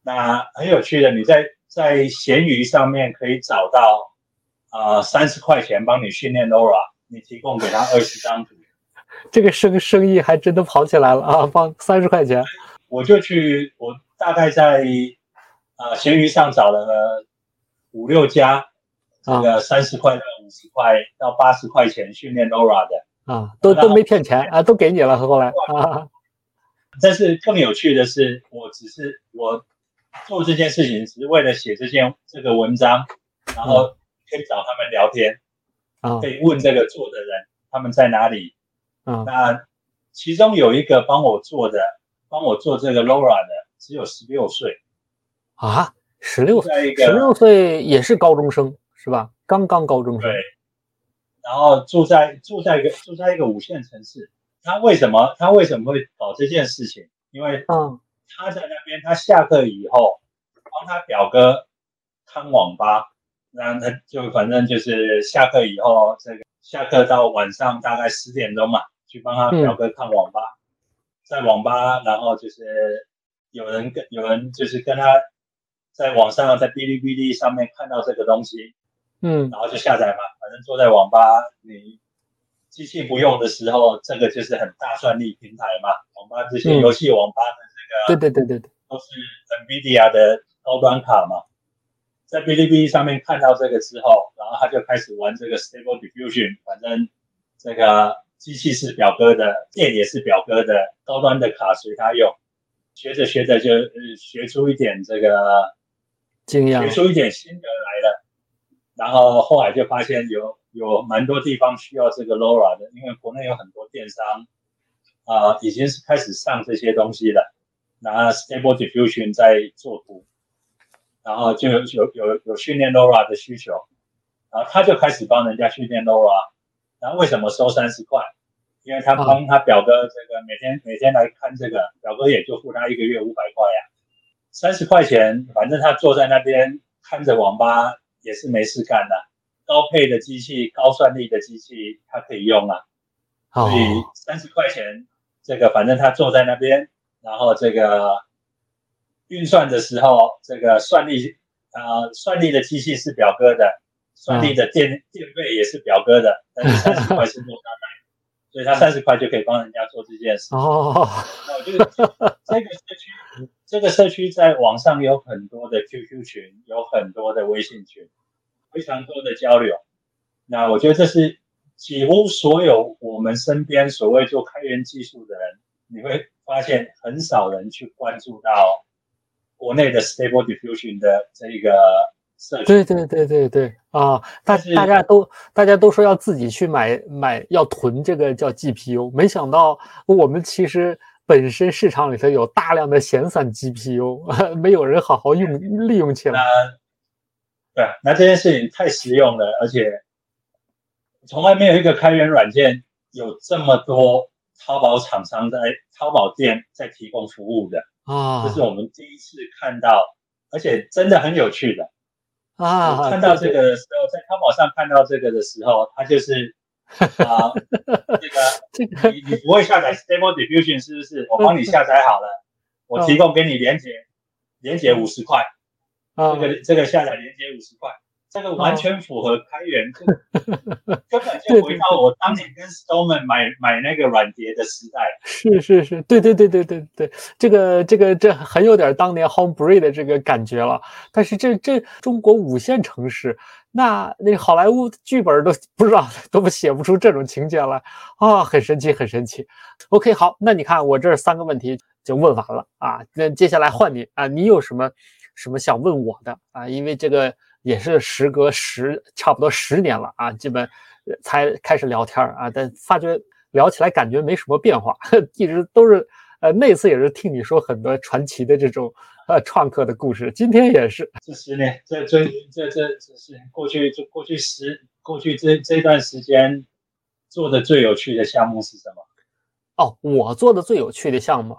[0.00, 4.12] 那很有趣的，你在在闲鱼上面可以找到
[4.70, 8.54] 啊三十块钱帮你训练 Laura，你提供给他二十张图，
[9.32, 11.50] 这个生生意还真的跑起来了啊！
[11.52, 12.44] 帮三十块钱，
[12.86, 14.84] 我就去，我大概在
[15.76, 17.24] 啊闲鱼上找了
[17.90, 18.64] 五六家，
[19.24, 26.08] 这个三十块到五十块到八十块钱训练 Laura 的啊，都都没骗钱啊，都给你了，后来啊。
[27.00, 29.64] 但是更有趣的是，我只是我
[30.26, 33.06] 做这件事情，只是为了写这件这个文章，
[33.56, 33.96] 然后
[34.28, 35.40] 可以找他们聊天，
[36.00, 38.54] 啊，可以问这个做的人他们在哪里，
[39.04, 39.64] 啊，那
[40.12, 41.78] 其中有一个帮我做的，
[42.28, 43.48] 帮我做这个 Laura 的，
[43.78, 44.76] 只有十六岁，
[45.54, 49.30] 啊，十六岁，十六岁也是高中生是吧？
[49.46, 50.34] 刚刚高中生，对，
[51.42, 54.30] 然后住在住在一个住在一个五线城市。
[54.62, 57.08] 他为什么他为什么会搞这件事情？
[57.32, 57.98] 因为嗯，
[58.36, 60.20] 他在那边，他下课以后
[60.64, 61.66] 帮他表哥
[62.26, 63.12] 看网吧，
[63.50, 70.40] 那他就反正就是下课以后，这个下课到晚上大概十点钟嘛，去帮他表哥看网吧，
[71.24, 72.62] 在网吧，然后就是
[73.50, 75.20] 有人跟有人就是跟他
[75.92, 78.74] 在网上在哔哩哔哩上面看到这个东西，
[79.22, 81.18] 嗯，然后就下载嘛，反正坐在网吧
[81.62, 81.98] 你。
[82.72, 85.90] 机器不用的时候，这个就是很大算力平台嘛。
[86.14, 87.60] 网吧这些游戏网吧的
[88.08, 89.04] 这个，对对对对对，都是
[89.68, 91.44] NVIDIA 的高端卡嘛。
[92.24, 97.10] 在哔哩哔哩上面看到这个之后，然后他就开始玩这个 Stable Diffusion，反正
[97.58, 102.34] 这个机器是表哥的，电也是表哥的，高端的卡随他用。
[102.94, 105.74] 学着学着就呃学出一点这个
[106.46, 107.91] 经验，学出一点心得来了。
[109.02, 110.56] 然后后来就发现有。
[110.74, 114.24] 有蛮多地方需要这个 LoRa 的，因为国内有很多电商
[115.26, 117.42] 啊，已经是开始上这些东西了，
[117.98, 120.24] 拿 Stable Diffusion 在做图，
[121.22, 123.72] 然后就有有有有训练 LoRa 的需求，
[124.50, 126.40] 然后他就开始帮人家训练 LoRa，
[127.00, 128.22] 然后为什么收三十块？
[128.84, 133.80] 因为他帮他表哥这个每天每天来看这个，表哥也就付他一个月五百块呀，
[134.52, 137.92] 三十块钱，反正他坐在那边看着网吧
[138.22, 139.14] 也是没事干的。
[139.64, 142.80] 高配的机器、高算力的机器，它可以用啊。
[143.54, 145.06] 所以三十块钱，
[145.42, 146.88] 这个反正他坐在那边，
[147.20, 148.16] 然后这个
[149.28, 151.36] 运算的时候，这个算力
[151.72, 153.80] 啊，算力的机器是表哥的，
[154.14, 157.86] 算力的电电费也是表哥的，但是三十块是莫大买，
[158.52, 160.54] 所以他三十块就可以帮人家做这件事。
[160.54, 161.08] 哦，
[161.48, 168.08] 那我觉得这个社区，这个社区在网上有很多的 QQ 群，有很多的微信群。
[168.74, 169.76] 非常多的交流，
[170.46, 171.38] 那我觉得这是
[171.76, 178.86] 几乎所有我们身边所谓做开源技术的人，你会发现很少人去关注到
[179.58, 181.76] 国内的 Stable Diffusion 的这个
[182.42, 182.62] 社。
[182.64, 184.20] 对对对对对啊！
[184.44, 196.42] 大大家都大家都说要自己去买买要囤这个叫 GPU，没想到我们其实本身市场里头有大量的闲散 GPU， 没有人好好用利用起来。
[197.74, 199.90] 对，那这件事情太实用了，而且
[201.26, 202.82] 从来没有一个开源软件
[203.12, 204.28] 有这么多
[204.66, 205.58] 淘宝厂商在
[205.96, 208.44] 淘宝店在提供服务的啊！
[208.46, 210.04] 这是我们第一次看到，
[210.50, 211.88] 而且真的很有趣的
[212.56, 213.10] 啊！
[213.10, 216.54] 看到这个的时候，在淘宝上看到这个的时候，它就是
[216.98, 217.52] 啊，
[218.20, 221.26] 这个你你不会下载 Stable Diffusion 是不是？
[221.30, 222.28] 我帮你下载好了，
[222.86, 223.90] 我提供给你连接，
[224.60, 225.44] 连接五十块。
[226.14, 227.90] 这个这个下载连接五十块，
[228.32, 229.92] 这个完全符合开源，
[231.10, 235.00] 根本就回到我当年跟 Stallman 买买那个软碟的时代。
[235.24, 240.80] 是是是，对对对对对对，这个这个这很有点当年 Homebrew 的这个感觉了。
[241.12, 243.36] 但是这这中国五线城市，
[243.70, 247.82] 那那好莱坞剧本都不知道都写不出这种情节来
[248.16, 249.46] 啊，很神奇很神奇。
[249.90, 254.90] OK，好，那你看我这三个问题就问完了啊，那接下来换你啊，你有什么？
[255.34, 256.68] 什么想问我的啊？
[256.68, 260.68] 因为这个也是时隔十差不多十年了啊，基本
[261.22, 264.96] 才开始聊天啊，但发觉聊起来感觉没什么变化，
[265.34, 266.06] 一直都是
[266.40, 268.92] 呃那次也是听你说很多传奇的这种
[269.28, 271.10] 呃创客的故事，今天也是。
[271.24, 276.66] 这十年，这这这这这十年过去，就过去十过去这这段时间
[277.28, 279.02] 做的最有趣的项目是什么？
[279.76, 281.56] 哦，我做的最有趣的项目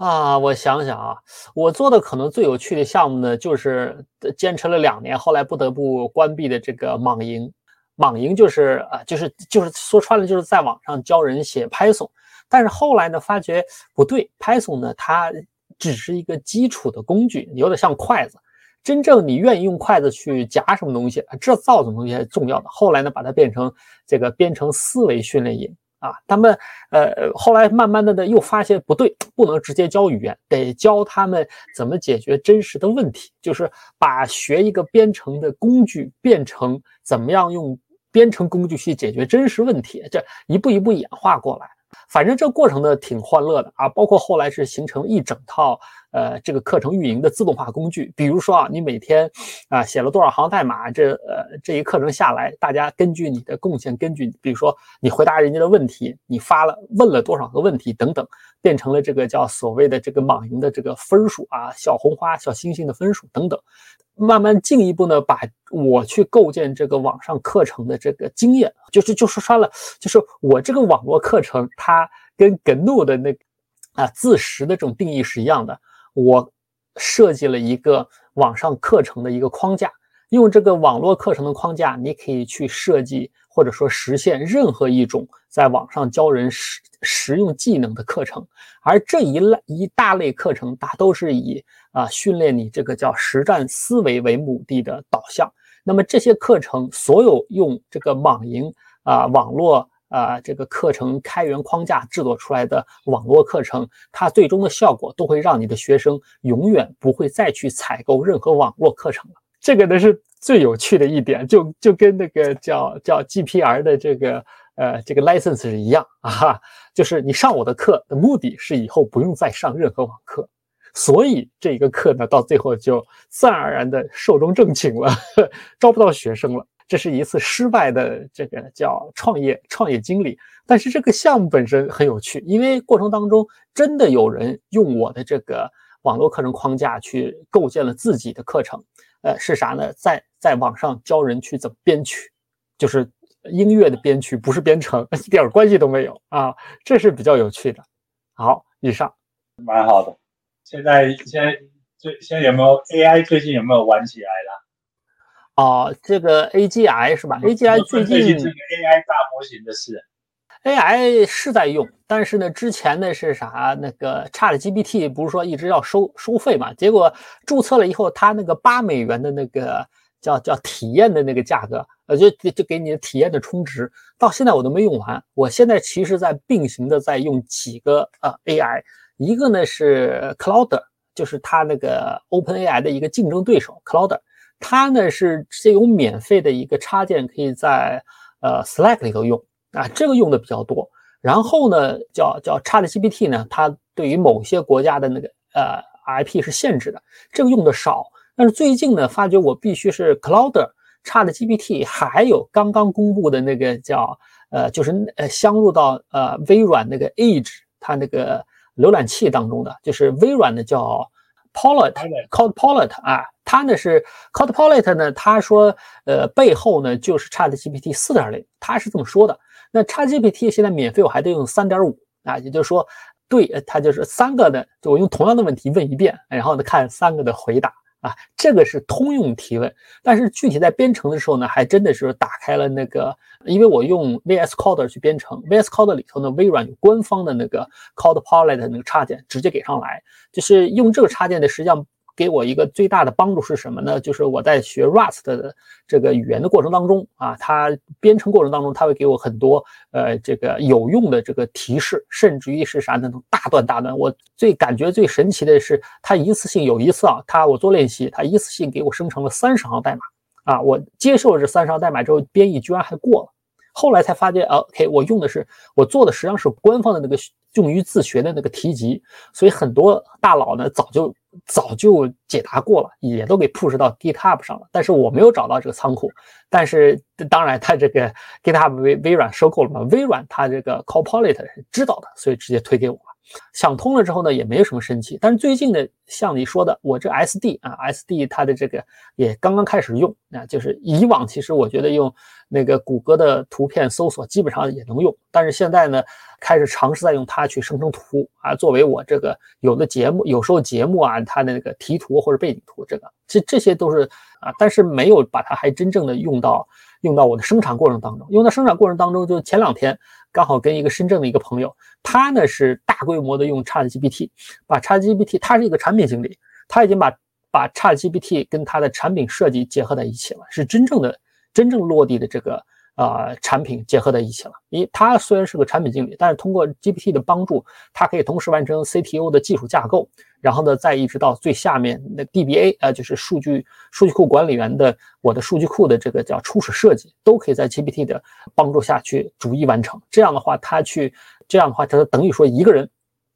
[0.00, 1.14] 啊，我想想啊，
[1.54, 4.02] 我做的可能最有趣的项目呢，就是
[4.34, 7.52] 坚持了两年，后来不得不关闭的这个莽营。
[7.96, 12.08] 莽营就是啊，就是就是说穿了，就是在网上教人写 Python。
[12.48, 13.62] 但是后来呢，发觉
[13.94, 15.30] 不对，Python 呢，它
[15.78, 18.38] 只是一个基础的工具，有点像筷子。
[18.82, 22.64] 真正你愿意用筷子去夹什么东西，这造什么东西是重要的。
[22.70, 23.70] 后来呢，把它变成
[24.06, 25.76] 这个编程思维训练营。
[26.00, 26.58] 啊，他们
[26.90, 31.46] 呃后来慢慢的呢又发现不对，不能直接教语言，得教他们
[31.76, 37.78] 怎么解决真实的问题，就是把学一个编程的工具变成怎么样用
[38.10, 41.66] 编程工具去解决真实问题，这一步一步演化过来。
[42.08, 45.78] 反正这过程呢挺欢乐的啊，包括后来是形成一整套
[46.10, 48.12] 呃这个课程运营的自动化工具。
[48.16, 49.30] 比如说啊，你每天
[49.68, 58.26] 啊写了多少行代码，这呃这一课程下来，大家根据你的贡献，根据比如说你回答人家的问题，你发了问了多少个问题等等，
[58.60, 63.58] 变成了这个叫所谓的这个网营的这个分数啊，小红花、小星星的分数等等。
[64.16, 65.40] 慢慢进一步呢，把
[65.70, 72.06] 我去构建这个网上课程的这个经验，就是就说穿了，就是我这个网络课程，它
[72.36, 73.34] 跟 GNU 的那
[73.94, 75.80] 啊自识的这种定义是一样的。
[76.14, 76.52] 我
[76.96, 79.90] 设计了一个网上课程的一个框架，
[80.30, 88.46] 用这个网络课程的框架，你可以去设计或者说实现任何一种在网上教人实实用技能的课程，
[88.82, 91.64] 而这一类一大类课程，大都是以。
[91.92, 95.52] 啊，训练你这个叫实战思维为目的的导向。
[95.82, 109.36] 那么这些课程，所有用这个网营啊网络啊这个课程开源框架制作出来的网络课程，它最终的效果都会让你的学生永远不会再去采购任何网络课程了。
[109.60, 114.44] 这个呢是最有趣的一点，就就跟那个叫叫 GPR 的这个
[114.74, 116.60] 呃这个 license 是一样啊，
[116.94, 120.48] 就是你上我的课的目的是以后不用再上任何网课。
[120.92, 125.08] 所以这一个课呢，到最后就自然而然的寿终正寝了，
[125.78, 126.66] 招不到学生了。
[126.90, 130.36] 这是一次失败的这个叫创业创业经历。
[130.66, 135.70] 但是这个项目本身很有趣，因为过程当中真的有人用我的这个
[136.02, 138.82] 网络课程框架去构建了自己的课程。
[139.22, 139.92] 呃，是啥呢？
[139.92, 142.32] 在在网上教人去怎么编曲，
[142.76, 143.08] 就是
[143.52, 146.52] 音乐的编曲，不是编程， 一点关系都没有啊。
[146.84, 147.84] 这是比较有趣的。
[148.34, 149.14] 好，以上，
[149.64, 150.16] 蛮好的。
[150.64, 151.56] 现在现在
[151.98, 153.24] 最现在有没有 AI？
[153.24, 154.66] 最近有没有玩起来了？
[155.60, 160.02] 哦，这个 AGI 是吧？AGI 最近这个 AI 大模型的事
[160.64, 163.76] ，AI 是在用，但是呢，之前呢是啥？
[163.78, 166.72] 那个 ChatGPT 不是说一直要收收费嘛？
[166.72, 167.12] 结果
[167.44, 169.86] 注册了以后，它那个八美元的那个
[170.22, 175.22] 叫叫体验的那个价格，呃，就就给你体验的充值，到现在我都没用完。
[175.34, 178.82] 我现在其实在并行的在用几个呃 AI。
[179.18, 180.80] 一个呢是 Cloud，
[181.14, 184.18] 就是它那个 OpenAI 的一个竞争对手 Cloud，
[184.60, 188.00] 它呢是直接有免费的一个插件，可以在
[188.40, 189.42] 呃 Slack 里头用
[189.72, 190.88] 啊，这个用的比较多。
[191.20, 195.82] 然后呢叫叫 ChatGPT 呢，它对于某些国家的那个呃
[196.22, 197.02] IP 是限制的，
[197.32, 198.04] 这个用的少。
[198.36, 200.70] 但是最近呢，发觉我必须是 Cloud、
[201.04, 204.16] ChatGPT，还有刚刚公布的那个叫
[204.50, 207.50] 呃就是呃镶入到呃微软那个 Edge，
[207.80, 208.44] 它那个。
[208.76, 211.06] 浏览器当中的就是微软的叫
[211.52, 213.98] Pilot，Codepilot 啊，它呢是
[214.32, 219.38] c o d e p o l i t 呢，他说呃背后呢就是 ChatGPT 四点零，他是这么说的。
[219.72, 222.86] 那 ChatGPT 现在免费，我还得用三点五啊，也就是说，
[223.28, 227.72] 对，它就是三个的，就我用同样的问题问一遍，然后呢看三个的回答。
[228.00, 241.86] 啊，这个是通用提问，但是具体在编程的时候呢，还真的是打开了那个，因为我用 VS Code 去编程，VS Code 里头呢，微软有官方的那个 Codepilot 那个插件，直接给上来，就是用这个插件的，实际上。
[242.20, 243.98] 给我一个最大的帮助是什么呢？
[243.98, 245.56] 就是我在学 Rust 的
[245.88, 253.10] 这个语言的过程当中啊，它编程过程当中，它会给我很多呃这个有用的这个提示，甚至于是啥呢？
[253.30, 253.96] 大段大段。
[253.96, 260.00] 我最感觉最神奇的是，它一次性有一次啊，它我做练习，它一次性给我生成了三十行代码
[260.44, 263.32] 啊，我接受了这三十行代码之后，编译居然还过了。
[263.72, 267.16] 后来才发现，OK，我用的是我做的实际上是官方的那个
[267.54, 269.02] 用于自学的那个题集，
[269.32, 271.14] 所以很多大佬呢早就。
[271.46, 276.10] 早就解答过了，也都给 push 到 GitHub 上了，但是我没有找到这个仓库。
[276.48, 278.12] 但是当然，它这个
[278.42, 283.02] GitHub 微微软收购了嘛，微软它这个 Copilot 是知道的，所以直接推给我了。
[283.52, 285.16] 想通了之后呢，也没有什么生气。
[285.20, 288.84] 但是最近的，像你说的，我这 SD 啊，SD 它的这个
[289.16, 292.12] 也刚刚开始用啊，就是以往其实我觉得用
[292.48, 296.02] 那个谷歌的图片搜索基本上也能用，但是现在呢，
[296.40, 304.02] 开始尝试在用它去生成图啊，作为我这个有的节目，有时候节目啊，它的那个题图或者背景图，这个这这些都是
[304.40, 306.66] 啊，但是没有把它还真正的用到
[307.02, 309.98] 用到我的生产过程当中，用到生产过程当中，就前两天。
[310.32, 314.30] 刚好跟一个深圳的一个朋友，他呢是大规模的用 ChatGPT，
[314.64, 316.38] 把 ChatGPT，他是一个产品经理，
[316.68, 317.12] 他已经把
[317.50, 321.18] 把 ChatGPT 跟他的产品设计结合在一起了，是真正的
[321.52, 322.62] 真正落地的这个。
[322.96, 324.52] 呃，产品结合在一起了。
[324.68, 330.06] 因为他虽然是个产品经理，但是通过 GPT 的帮助，他可以同时完成 CTO 的技术架构，
[330.38, 338.22] 然后呢，再一直到最下面的 DBA 啊，就是数据数据库管理员的我的数据库的这个叫初始设计，都可以在 GPT 的
[338.54, 339.98] 帮助下去逐一完成。
[340.10, 341.14] 这样的话，他去
[341.48, 342.86] 这样的话，他就等于说一个人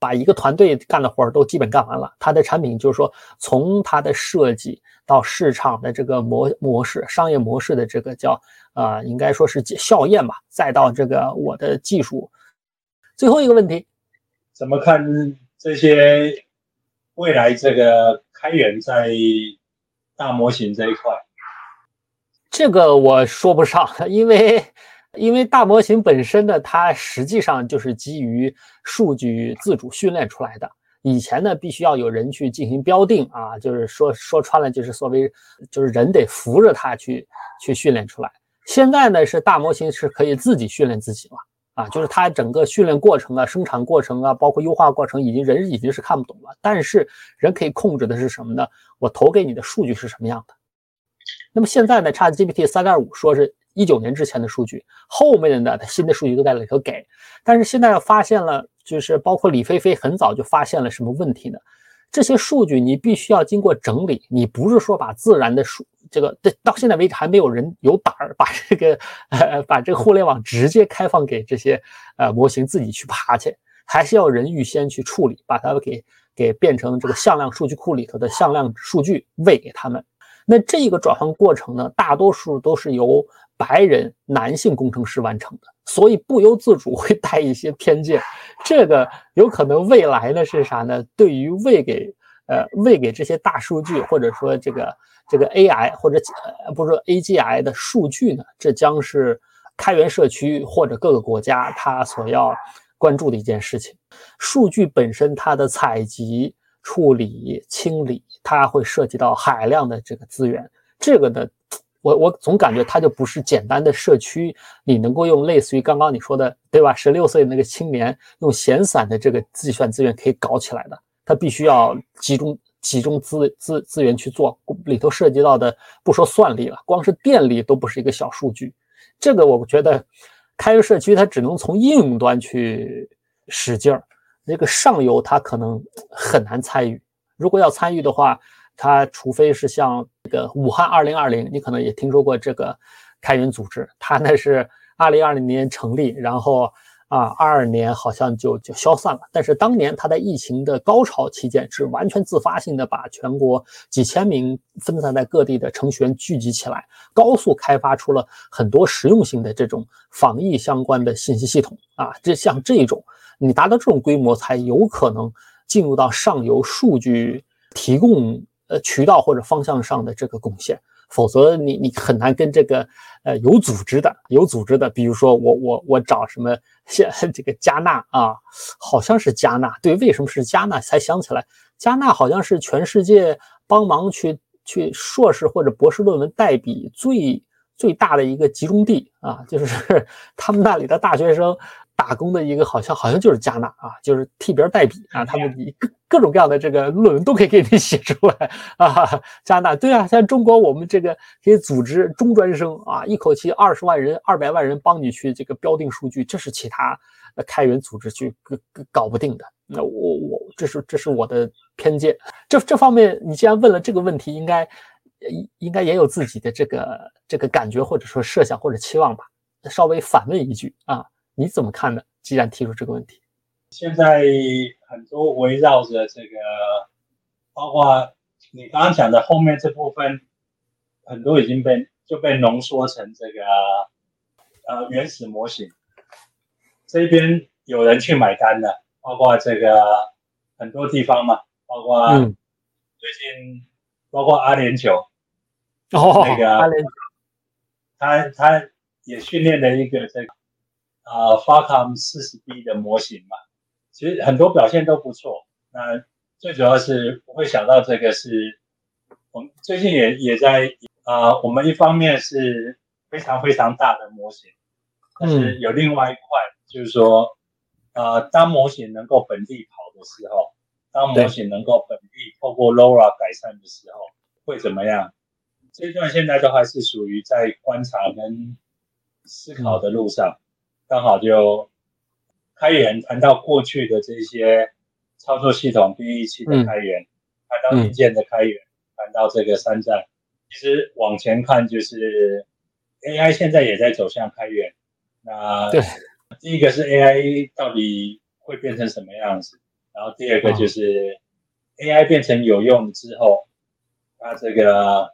[0.05, 2.15] 把一个团队干的活儿都基本干完了。
[2.19, 8.39] 他的产品就是说，从他的设计到市场的这个模模式、商业模式的这个叫。
[8.75, 12.29] 啊，应该说是校验吧，再到这个我的技术。
[13.15, 13.87] 最后一个问题，
[14.53, 15.01] 怎么看
[15.57, 16.45] 这些
[17.15, 19.15] 未来这个开源在
[20.17, 21.13] 大模型这一块？
[22.51, 24.65] 这个我说不上，因为
[25.17, 28.55] 因为大模型本身呢，它实际上就是基于
[28.85, 30.71] 数据自主训练出来的。
[31.03, 35.31] 以前呢，必须要有人去进行标定啊，就是说说穿了，就是所谓
[35.71, 37.29] 就是人得扶着它去
[37.61, 38.33] 去训练出来。
[38.67, 41.37] 现在呢，是大模型是可以自己训练自己了
[41.75, 46.57] 啊，就是它整个训练过程啊、生产过程啊，包括优化过程，已经人已经是看不懂了。
[46.63, 47.07] 但是
[47.37, 48.67] 人可以控制的是什么呢？
[48.99, 50.55] 我投给你的数据是什么样的？
[51.55, 57.07] 那么现在呢，ChatGPT 三点五说是一九年之前的数据，后面的呢，它新的数据都在里头给。
[57.45, 61.59] 但是现在发现了，就是包括李飞飞很早就发现了什么问题呢？
[62.11, 65.87] 这些数据你必须要经过整理，你不是说把自然的数。
[66.11, 68.99] 这个对，到现在为止还没有人有胆儿把这个
[69.31, 71.81] 呃把这个互联网直接开放给这些
[72.17, 80.05] 呃模型自己去爬去，还是要人预先去处理，把它给给变成这个向量数据库里头的向量数据喂给他们。
[80.45, 83.25] 那这个转换过程呢，大多数都是由
[83.57, 88.21] 白人男性工程师完成的，所以不由自主会带一些偏见。
[88.65, 91.05] 这个有可能未来呢是啥呢？
[91.17, 92.15] 对于喂给
[92.47, 94.95] 呃喂给这些大数据或者说这个。
[95.27, 96.21] 这个 AI 或者
[96.67, 99.41] 呃不是说 AGI 的数据呢，这将是
[99.75, 102.55] 开源社区或者各个国家它所要
[102.99, 103.97] 关注的一件事情。
[104.39, 106.55] 数据本身它的采集、
[106.85, 110.65] 处理、清理，它会涉及到海量的这个资源。
[111.01, 111.45] 这个呢，
[112.01, 114.55] 我我总感觉它就不是简单的社区，
[114.85, 116.95] 你能够用类似于刚刚你说的对吧？
[116.95, 122.57] 十六岁那个青年用闲散的这个计算资源可以搞起来的，它必须要集中。
[122.85, 128.75] 集中资资资源去做，里头涉及到的不说算力了，光是电力都不是一个小数据。
[129.19, 130.05] 这个我觉得，
[130.59, 133.09] 开源社区它只能从应用端去
[133.49, 134.05] 使劲儿，
[134.45, 137.01] 那个上游它可能很难参与。
[137.37, 138.39] 如果要参与的话，
[138.77, 142.79] 它除非是像这个武汉二零二零，你可能也听说过这个
[143.21, 146.73] 开源组织，它那是二零二零年成立，然后。
[147.09, 149.21] 啊，二二年好像就就消散了。
[149.31, 162.11] 但是当年他在疫情的高潮期间，是完全自发性的把全国几千名分散在各地的程序员聚集起来，高速开发出了很多实用性的这种防疫相关的信息系统啊。
[162.21, 163.05] 这像这种，
[163.47, 165.33] 你达到这种规模，才有可能
[165.67, 167.45] 进入到上游数据
[167.75, 170.81] 提供呃渠道或者方向上的这个贡献。
[171.11, 172.89] 否则，你你很难跟这个
[173.23, 176.57] 呃有组织的有组织的，比如说我我我找什么
[176.87, 178.35] 现这个加纳啊，
[178.81, 180.81] 好像是加纳，对，为什么是加纳？
[180.81, 181.45] 才想起来，
[181.79, 183.39] 加纳好像是全世界
[183.69, 187.41] 帮忙去去硕士或者博士论文代笔最
[187.77, 190.07] 最大的一个集中地啊，就是
[190.37, 191.57] 他们那里的大学生。
[191.97, 199.09] 打工的一个好像好像就是加纳啊，就是替别人代笔啊，他们各各种各样的这个论文都可以给你写出来啊。
[199.45, 206.99] 加纳对啊，像中国我们这个可以组织中专生啊，一口气二十万人、二百万人帮你去这个标定数据，这是其他
[207.47, 208.59] 开源组织去搞
[208.91, 209.45] 搞不定的。
[209.65, 212.17] 那我我这是这是我的偏见。
[212.49, 214.69] 这这方面你既然问了这个问题，应该
[215.59, 219.25] 应该也有自己的这个这个感觉或者说设想或者期望吧？
[219.71, 221.07] 稍微反问一句啊。
[221.37, 222.01] 你怎么看呢？
[222.23, 223.21] 既然提出这个问题，
[223.71, 224.23] 现在
[224.89, 226.39] 很多围绕着这个，
[227.53, 228.15] 包括
[228.53, 230.21] 你刚刚讲的后面这部分，
[231.05, 233.43] 很多已经被就被浓缩成这个
[234.69, 235.69] 呃原始模型。
[236.87, 239.83] 这边有人去买单了包括这个
[240.57, 242.37] 很多地方嘛，包括嗯，
[242.97, 243.67] 最近
[244.11, 245.05] 包括阿联酋，
[245.93, 246.69] 哦，那个
[247.99, 248.69] 他他
[249.05, 250.33] 也训练了一个这个
[251.05, 253.37] 呃 Falcon 四十 B 的模型嘛，
[253.93, 255.47] 其实很多表现都不错。
[255.71, 256.05] 那
[256.39, 258.61] 最主要是我会想到这个是，
[259.31, 260.75] 我们最近也也在
[261.05, 262.79] 啊、呃我们一方面是
[263.11, 264.51] 非常非常大的模型，
[265.21, 266.21] 但是有另外一块
[266.67, 267.37] 就是说，
[267.93, 270.53] 呃，当模型能够本地跑的时候，
[270.91, 274.01] 当模型能够本地透过 LoRa 改善的时候，
[274.45, 275.15] 会怎么样？
[275.75, 278.57] 这一段现在都还是属于在观察跟
[279.25, 280.39] 思考的路上，
[280.87, 281.69] 刚好就
[282.55, 284.71] 开源谈到过去的这些
[285.17, 287.05] 操作系统编译器的开源，
[287.49, 288.57] 谈到硬件的开源，
[288.97, 290.07] 谈到这个山寨。
[290.49, 292.47] 其实往前看，就是
[293.01, 294.73] AI 现在也在走向开源。
[295.23, 295.81] 那对，
[296.39, 299.59] 第一个是 AI 到底会变成什么样子，
[299.93, 301.19] 然后第二个就是
[301.79, 303.49] AI 变成有用之后，
[304.21, 305.11] 它这个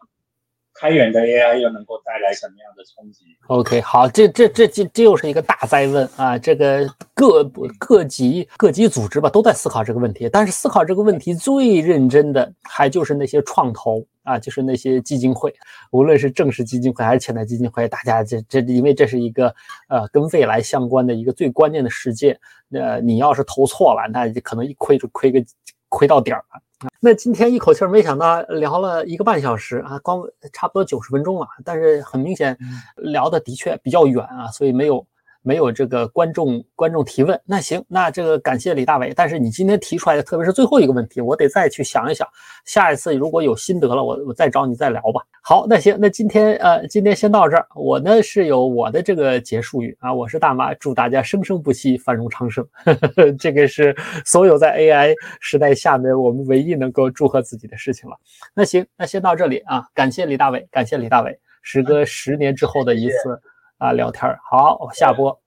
[0.74, 6.38] 开源的 AI 又能够带来什么样的冲击？OK，好，这这这这这又是一个大灾问啊！
[6.38, 7.44] 这个各
[7.78, 15.52] 各级各级组织吧都在思考这个问题，但是思考这个问题最认真的还就是那些创投啊，就是那些基金会，
[15.90, 19.54] 无论是正式基金会还是潜在基金会，大家这这因为这是一个
[19.88, 22.38] 呃跟未来相关的一个最关键的事件，
[22.72, 25.44] 呃，你要是投错了，那可能一亏就亏个
[25.88, 26.62] 亏到点儿了。
[27.00, 32.56] 那今天一口气儿没想到聊了一个半小时啊，光差不多九十分钟了，但是很明显
[32.96, 35.06] 聊的的确比较远啊，所以没有
[35.42, 37.40] 没有这个观众观众提问。
[37.44, 42.26] 那行，那这个感谢李大伟，但是你今天提出来的，特别是最后一个问题，我得再去想一想，
[42.64, 45.22] 下一次如果有心得了，我我再找你再聊吧。
[45.42, 52.66] 好，那行，那今天呃今天先到这儿，我呢是有我的这个结束语啊，我是大妈，祝大家生生不息，繁荣昌盛。
[53.38, 58.16] 这个是所有在 AI 时代下面我们唯一能够祝贺自己的事情了。
[58.54, 63.40] 那行，那先到这里啊，感谢李大伟，感谢李大伟，时隔十年之后的一次
[63.80, 64.38] 啊聊天儿。
[64.48, 65.39] 好，下播。